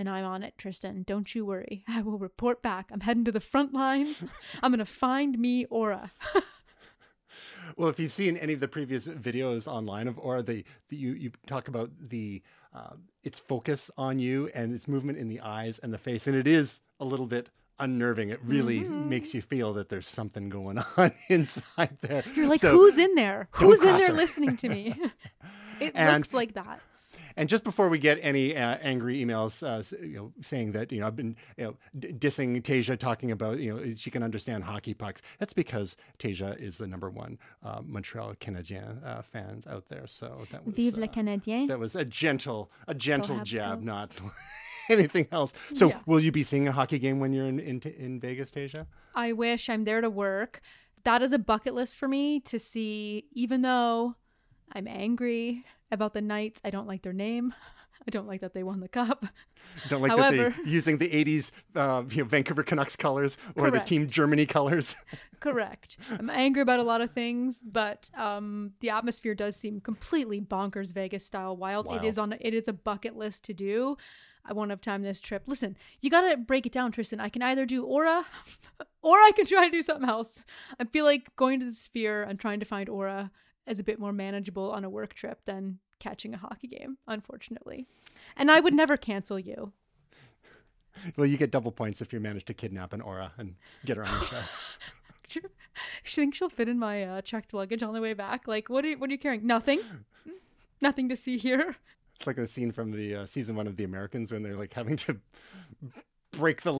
and 0.00 0.08
I'm 0.08 0.24
on 0.24 0.42
it, 0.42 0.54
Tristan. 0.56 1.04
Don't 1.06 1.34
you 1.34 1.44
worry. 1.44 1.84
I 1.88 2.00
will 2.00 2.18
report 2.18 2.62
back. 2.62 2.88
I'm 2.90 3.00
heading 3.00 3.24
to 3.26 3.32
the 3.32 3.38
front 3.38 3.74
lines. 3.74 4.24
I'm 4.62 4.72
going 4.72 4.78
to 4.78 4.86
find 4.86 5.38
me 5.38 5.66
Aura. 5.66 6.10
well, 7.76 7.90
if 7.90 8.00
you've 8.00 8.10
seen 8.10 8.38
any 8.38 8.54
of 8.54 8.60
the 8.60 8.68
previous 8.68 9.06
videos 9.06 9.68
online 9.68 10.08
of 10.08 10.18
Aura, 10.18 10.42
the, 10.42 10.64
the 10.88 10.96
you 10.96 11.12
you 11.12 11.32
talk 11.46 11.68
about 11.68 11.90
the 12.00 12.42
uh, 12.74 12.94
its 13.22 13.38
focus 13.38 13.90
on 13.98 14.18
you 14.18 14.50
and 14.54 14.74
its 14.74 14.88
movement 14.88 15.18
in 15.18 15.28
the 15.28 15.40
eyes 15.40 15.78
and 15.78 15.92
the 15.92 15.98
face, 15.98 16.26
and 16.26 16.34
it 16.34 16.46
is 16.46 16.80
a 16.98 17.04
little 17.04 17.26
bit 17.26 17.50
unnerving. 17.78 18.30
It 18.30 18.40
really 18.42 18.80
mm-hmm. 18.80 19.10
makes 19.10 19.34
you 19.34 19.42
feel 19.42 19.74
that 19.74 19.90
there's 19.90 20.08
something 20.08 20.48
going 20.48 20.78
on 20.96 21.12
inside 21.28 21.98
there. 22.00 22.24
You're 22.34 22.48
like, 22.48 22.60
so, 22.60 22.72
who's 22.72 22.96
in 22.96 23.14
there? 23.16 23.48
Who's 23.52 23.82
in 23.82 23.98
there 23.98 24.06
her. 24.08 24.14
listening 24.14 24.56
to 24.58 24.68
me? 24.70 24.98
it 25.78 25.92
and, 25.94 26.16
looks 26.16 26.32
like 26.32 26.54
that. 26.54 26.80
And 27.36 27.48
just 27.48 27.64
before 27.64 27.88
we 27.88 27.98
get 27.98 28.18
any 28.22 28.56
uh, 28.56 28.78
angry 28.82 29.24
emails, 29.24 29.62
uh, 29.62 29.82
you 30.04 30.16
know, 30.16 30.32
saying 30.40 30.72
that 30.72 30.92
you 30.92 31.00
know 31.00 31.06
I've 31.06 31.16
been 31.16 31.36
you 31.56 31.64
know 31.64 31.76
d- 31.98 32.12
dissing 32.12 32.60
Tasia, 32.62 32.98
talking 32.98 33.30
about 33.30 33.58
you 33.58 33.74
know 33.74 33.92
she 33.96 34.10
can 34.10 34.22
understand 34.22 34.64
hockey 34.64 34.94
pucks. 34.94 35.22
That's 35.38 35.52
because 35.52 35.96
Tasia 36.18 36.58
is 36.58 36.78
the 36.78 36.86
number 36.86 37.10
one 37.10 37.38
uh, 37.62 37.80
Montreal 37.84 38.34
Canadien 38.40 39.02
uh, 39.04 39.22
fans 39.22 39.66
out 39.66 39.88
there. 39.88 40.06
So 40.06 40.46
that 40.50 40.64
was 40.64 40.74
Vive 40.74 40.98
le 40.98 41.06
uh, 41.06 41.08
Canadien. 41.08 41.66
That 41.68 41.78
was 41.78 41.96
a 41.96 42.04
gentle, 42.04 42.70
a 42.86 42.94
gentle 42.94 43.40
jab, 43.40 43.82
not. 43.82 44.20
anything 44.88 45.28
else. 45.30 45.52
So, 45.72 45.90
yeah. 45.90 46.00
will 46.06 46.18
you 46.18 46.32
be 46.32 46.42
seeing 46.42 46.66
a 46.66 46.72
hockey 46.72 46.98
game 46.98 47.20
when 47.20 47.32
you're 47.32 47.46
in 47.46 47.60
in, 47.60 47.80
in 47.80 48.20
Vegas, 48.20 48.50
Tasia? 48.50 48.86
I 49.14 49.32
wish 49.32 49.68
I'm 49.68 49.84
there 49.84 50.00
to 50.00 50.10
work. 50.10 50.60
That 51.04 51.22
is 51.22 51.32
a 51.32 51.38
bucket 51.38 51.74
list 51.74 51.96
for 51.96 52.08
me 52.08 52.40
to 52.40 52.58
see. 52.58 53.26
Even 53.32 53.62
though 53.62 54.16
I'm 54.72 54.88
angry 54.88 55.64
about 55.90 56.14
the 56.14 56.20
Knights. 56.20 56.60
I 56.64 56.70
don't 56.70 56.86
like 56.86 57.02
their 57.02 57.12
name. 57.12 57.54
I 58.06 58.10
don't 58.10 58.26
like 58.26 58.40
that 58.40 58.54
they 58.54 58.62
won 58.62 58.80
the 58.80 58.88
cup. 58.88 59.26
Don't 59.88 60.00
like 60.00 60.10
However, 60.10 60.36
that 60.36 60.56
they're 60.56 60.66
using 60.66 60.98
the 60.98 61.08
80s 61.08 61.52
uh, 61.76 62.02
you 62.10 62.22
know, 62.22 62.28
Vancouver 62.28 62.62
Canucks 62.62 62.96
colors 62.96 63.36
or 63.56 63.68
correct. 63.68 63.74
the 63.74 63.88
Team 63.88 64.06
Germany 64.06 64.46
colors. 64.46 64.96
correct. 65.40 65.98
I'm 66.10 66.30
angry 66.30 66.62
about 66.62 66.80
a 66.80 66.82
lot 66.82 67.02
of 67.02 67.10
things, 67.10 67.62
but 67.62 68.10
um, 68.16 68.72
the 68.80 68.90
atmosphere 68.90 69.34
does 69.34 69.56
seem 69.56 69.80
completely 69.80 70.40
bonkers 70.40 70.94
Vegas 70.94 71.26
style 71.26 71.56
wild. 71.56 71.86
wild. 71.86 72.02
It 72.02 72.08
is 72.08 72.18
on 72.18 72.34
it 72.40 72.54
is 72.54 72.68
a 72.68 72.72
bucket 72.72 73.16
list 73.16 73.44
to 73.44 73.54
do. 73.54 73.96
I 74.44 74.54
won't 74.54 74.70
have 74.70 74.80
time 74.80 75.02
this 75.02 75.20
trip. 75.20 75.42
Listen, 75.46 75.76
you 76.00 76.08
got 76.08 76.28
to 76.28 76.38
break 76.38 76.64
it 76.64 76.72
down, 76.72 76.92
Tristan. 76.92 77.20
I 77.20 77.28
can 77.28 77.42
either 77.42 77.66
do 77.66 77.84
Aura 77.84 78.24
or 79.02 79.16
I 79.16 79.32
can 79.36 79.44
try 79.44 79.66
to 79.66 79.70
do 79.70 79.82
something 79.82 80.08
else. 80.08 80.42
I 80.80 80.84
feel 80.84 81.04
like 81.04 81.36
going 81.36 81.60
to 81.60 81.66
the 81.66 81.74
sphere 81.74 82.22
and 82.22 82.40
trying 82.40 82.60
to 82.60 82.66
find 82.66 82.88
Aura 82.88 83.30
is 83.70 83.78
a 83.78 83.84
bit 83.84 83.98
more 83.98 84.12
manageable 84.12 84.70
on 84.72 84.84
a 84.84 84.90
work 84.90 85.14
trip 85.14 85.44
than 85.44 85.78
catching 85.98 86.34
a 86.34 86.38
hockey 86.38 86.66
game, 86.66 86.98
unfortunately. 87.06 87.86
And 88.36 88.50
I 88.50 88.60
would 88.60 88.74
never 88.74 88.96
cancel 88.96 89.38
you. 89.38 89.72
Well, 91.16 91.26
you 91.26 91.38
get 91.38 91.52
double 91.52 91.70
points 91.70 92.02
if 92.02 92.12
you 92.12 92.18
manage 92.18 92.44
to 92.46 92.52
kidnap 92.52 92.92
an 92.92 93.00
aura 93.00 93.32
and 93.38 93.54
get 93.86 93.96
her 93.96 94.04
on 94.04 94.18
the 94.18 94.24
show. 94.26 94.42
you 95.40 95.42
think 96.04 96.34
she'll 96.34 96.48
fit 96.48 96.68
in 96.68 96.80
my 96.80 97.04
uh, 97.04 97.22
checked 97.22 97.54
luggage 97.54 97.82
on 97.82 97.94
the 97.94 98.00
way 98.00 98.12
back? 98.12 98.48
Like, 98.48 98.68
what 98.68 98.84
are 98.84 98.88
you, 98.88 98.98
what 98.98 99.08
are 99.08 99.12
you 99.12 99.18
carrying? 99.18 99.46
Nothing. 99.46 99.80
Nothing 100.80 101.08
to 101.08 101.16
see 101.16 101.38
here. 101.38 101.76
It's 102.16 102.26
like 102.26 102.38
a 102.38 102.46
scene 102.46 102.72
from 102.72 102.90
the 102.90 103.14
uh, 103.14 103.26
season 103.26 103.54
one 103.54 103.68
of 103.68 103.76
The 103.76 103.84
Americans 103.84 104.32
when 104.32 104.42
they're 104.42 104.56
like 104.56 104.74
having 104.74 104.96
to 104.96 105.18
break 106.32 106.62
the 106.62 106.79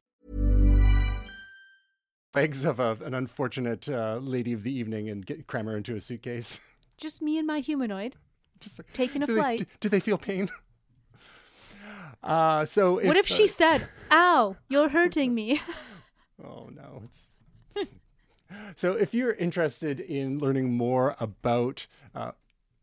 legs 2.33 2.63
of 2.65 2.79
a, 2.79 2.97
an 3.03 3.13
unfortunate 3.13 3.89
uh, 3.89 4.17
lady 4.17 4.53
of 4.53 4.63
the 4.63 4.71
evening 4.71 5.09
and 5.09 5.25
get, 5.25 5.47
cram 5.47 5.65
her 5.65 5.75
into 5.75 5.95
a 5.95 6.01
suitcase. 6.01 6.59
Just 6.97 7.21
me 7.21 7.37
and 7.37 7.47
my 7.47 7.59
humanoid. 7.59 8.15
Just 8.59 8.79
like, 8.79 8.93
taking 8.93 9.23
a 9.23 9.27
do 9.27 9.35
flight. 9.35 9.59
They, 9.59 9.65
do, 9.65 9.71
do, 9.81 9.89
they 9.89 9.99
feel 9.99 10.17
pain? 10.17 10.49
Uh, 12.23 12.65
so 12.65 12.99
if, 12.99 13.07
what 13.07 13.17
if 13.17 13.25
she 13.25 13.45
uh, 13.45 13.47
said, 13.47 13.87
"Ow, 14.11 14.55
you're 14.69 14.89
hurting 14.89 15.33
me"? 15.33 15.59
oh 16.45 16.69
no, 16.71 17.01
it's. 17.03 17.87
so 18.75 18.93
if 18.93 19.15
you're 19.15 19.33
interested 19.33 19.99
in 19.99 20.37
learning 20.37 20.71
more 20.71 21.15
about 21.19 21.87
uh, 22.13 22.33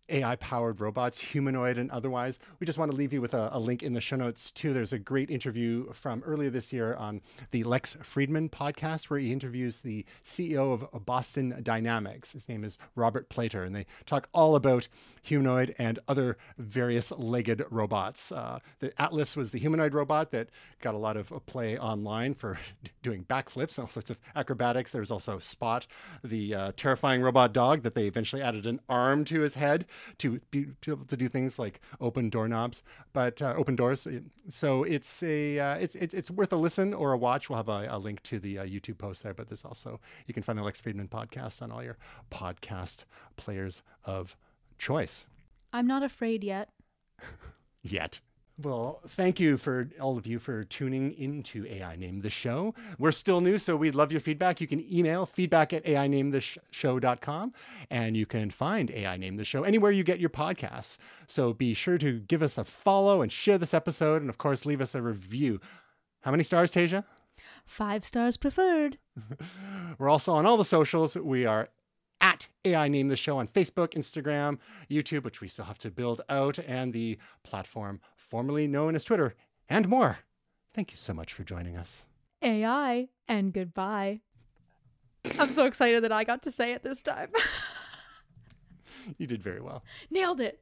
AI 0.08 0.36
powered 0.36 0.80
robots, 0.80 1.20
humanoid 1.20 1.78
and 1.78 1.90
otherwise. 1.90 2.38
We 2.60 2.66
just 2.66 2.78
want 2.78 2.90
to 2.90 2.96
leave 2.96 3.12
you 3.12 3.20
with 3.20 3.34
a, 3.34 3.50
a, 3.52 3.58
link 3.58 3.82
in 3.82 3.92
the 3.92 4.00
show 4.00 4.16
notes 4.16 4.50
too. 4.50 4.72
There's 4.72 4.92
a 4.92 4.98
great 4.98 5.30
interview 5.30 5.92
from 5.92 6.22
earlier 6.24 6.50
this 6.50 6.72
year 6.72 6.94
on 6.94 7.20
the 7.50 7.64
Lex 7.64 7.96
Fridman 7.96 8.50
podcast 8.50 9.04
where 9.04 9.18
he 9.18 9.32
interviews 9.32 9.80
the 9.80 10.04
CEO 10.24 10.72
of 10.72 11.04
Boston 11.04 11.60
Dynamics. 11.62 12.32
His 12.32 12.48
name 12.48 12.64
is 12.64 12.78
Robert 12.94 13.28
Playter, 13.28 13.64
and 13.64 13.74
they 13.74 13.86
talk 14.06 14.28
all 14.32 14.56
about 14.56 14.88
humanoid 15.22 15.74
and 15.78 15.98
other 16.08 16.38
various 16.56 17.12
legged 17.12 17.64
robots. 17.70 18.32
Uh, 18.32 18.60
the 18.78 18.92
Atlas 19.00 19.36
was 19.36 19.50
the 19.50 19.58
humanoid 19.58 19.94
robot 19.94 20.30
that 20.30 20.48
got 20.80 20.94
a 20.94 20.98
lot 20.98 21.16
of 21.16 21.32
play 21.46 21.78
online 21.78 22.34
for 22.34 22.58
doing 23.02 23.24
backflips 23.24 23.76
and 23.76 23.84
all 23.84 23.90
sorts 23.90 24.10
of 24.10 24.18
acrobatics. 24.34 24.92
There's 24.92 25.10
also 25.10 25.38
Spot, 25.38 25.86
the 26.22 26.54
uh, 26.54 26.72
terrifying 26.76 27.20
robot 27.20 27.52
dog 27.52 27.82
that 27.82 27.94
they 27.94 28.06
eventually 28.06 28.42
added 28.42 28.66
an 28.66 28.80
arm 28.88 29.24
to 29.26 29.40
his 29.40 29.54
head 29.54 29.86
to 30.18 30.40
be 30.50 30.66
to 30.82 30.92
able 30.92 31.04
to 31.06 31.16
do 31.16 31.28
things 31.28 31.58
like 31.58 31.80
open 32.00 32.30
doorknobs, 32.30 32.82
but 33.12 33.40
uh, 33.42 33.54
open 33.56 33.76
doors. 33.76 34.06
So 34.48 34.84
it's 34.84 35.22
a 35.22 35.58
uh, 35.58 35.74
it's, 35.76 35.94
it's 35.94 36.14
it's 36.14 36.30
worth 36.30 36.52
a 36.52 36.56
listen 36.56 36.94
or 36.94 37.12
a 37.12 37.18
watch. 37.18 37.48
We'll 37.48 37.58
have 37.58 37.68
a, 37.68 37.86
a 37.90 37.98
link 37.98 38.22
to 38.24 38.38
the 38.38 38.58
uh, 38.58 38.64
YouTube 38.64 38.98
post 38.98 39.22
there, 39.22 39.34
but 39.34 39.48
there's 39.48 39.64
also 39.64 40.00
you 40.26 40.34
can 40.34 40.42
find 40.42 40.58
the 40.58 40.62
Lex 40.62 40.80
Fridman 40.80 41.08
podcast 41.08 41.62
on 41.62 41.70
all 41.70 41.82
your 41.82 41.98
podcast 42.30 43.04
players 43.36 43.82
of 44.04 44.36
choice. 44.78 45.26
I'm 45.72 45.86
not 45.86 46.02
afraid 46.02 46.44
yet. 46.44 46.70
yet. 47.82 48.20
Well, 48.60 49.00
thank 49.06 49.38
you 49.38 49.56
for 49.56 49.88
all 50.00 50.18
of 50.18 50.26
you 50.26 50.40
for 50.40 50.64
tuning 50.64 51.12
into 51.12 51.64
AI 51.66 51.94
Named 51.94 52.22
This 52.22 52.32
Show. 52.32 52.74
We're 52.98 53.12
still 53.12 53.40
new, 53.40 53.56
so 53.56 53.76
we'd 53.76 53.94
love 53.94 54.10
your 54.10 54.20
feedback. 54.20 54.60
You 54.60 54.66
can 54.66 54.84
email 54.92 55.26
feedback 55.26 55.72
at 55.72 55.84
ainametheshow.com 55.84 57.52
and 57.88 58.16
you 58.16 58.26
can 58.26 58.50
find 58.50 58.90
AI 58.90 59.16
Named 59.16 59.38
This 59.38 59.46
Show 59.46 59.62
anywhere 59.62 59.92
you 59.92 60.02
get 60.02 60.18
your 60.18 60.30
podcasts. 60.30 60.98
So 61.28 61.52
be 61.52 61.72
sure 61.72 61.98
to 61.98 62.18
give 62.18 62.42
us 62.42 62.58
a 62.58 62.64
follow 62.64 63.22
and 63.22 63.30
share 63.30 63.58
this 63.58 63.74
episode, 63.74 64.22
and 64.22 64.28
of 64.28 64.38
course, 64.38 64.66
leave 64.66 64.80
us 64.80 64.96
a 64.96 65.02
review. 65.02 65.60
How 66.22 66.32
many 66.32 66.42
stars, 66.42 66.72
Tasia? 66.72 67.04
Five 67.64 68.04
stars 68.04 68.36
preferred. 68.36 68.98
We're 69.98 70.08
also 70.08 70.32
on 70.32 70.46
all 70.46 70.56
the 70.56 70.64
socials. 70.64 71.14
We 71.14 71.46
are 71.46 71.68
at 72.20 72.48
AI 72.64 72.88
Named 72.88 73.10
This 73.10 73.18
Show 73.18 73.38
on 73.38 73.48
Facebook, 73.48 73.90
Instagram, 73.94 74.58
YouTube, 74.90 75.24
which 75.24 75.40
we 75.40 75.48
still 75.48 75.66
have 75.66 75.78
to 75.78 75.90
build 75.90 76.20
out, 76.28 76.58
and 76.66 76.92
the 76.92 77.18
platform 77.42 78.00
formerly 78.16 78.66
known 78.66 78.94
as 78.94 79.04
Twitter, 79.04 79.34
and 79.68 79.88
more. 79.88 80.20
Thank 80.74 80.90
you 80.92 80.96
so 80.96 81.14
much 81.14 81.32
for 81.32 81.44
joining 81.44 81.76
us. 81.76 82.02
AI 82.42 83.08
and 83.26 83.52
goodbye. 83.52 84.20
I'm 85.38 85.50
so 85.50 85.66
excited 85.66 86.04
that 86.04 86.12
I 86.12 86.24
got 86.24 86.42
to 86.44 86.50
say 86.50 86.72
it 86.72 86.82
this 86.82 87.02
time. 87.02 87.30
You 89.16 89.26
did 89.26 89.42
very 89.42 89.60
well. 89.60 89.82
Nailed 90.10 90.40
it. 90.40 90.60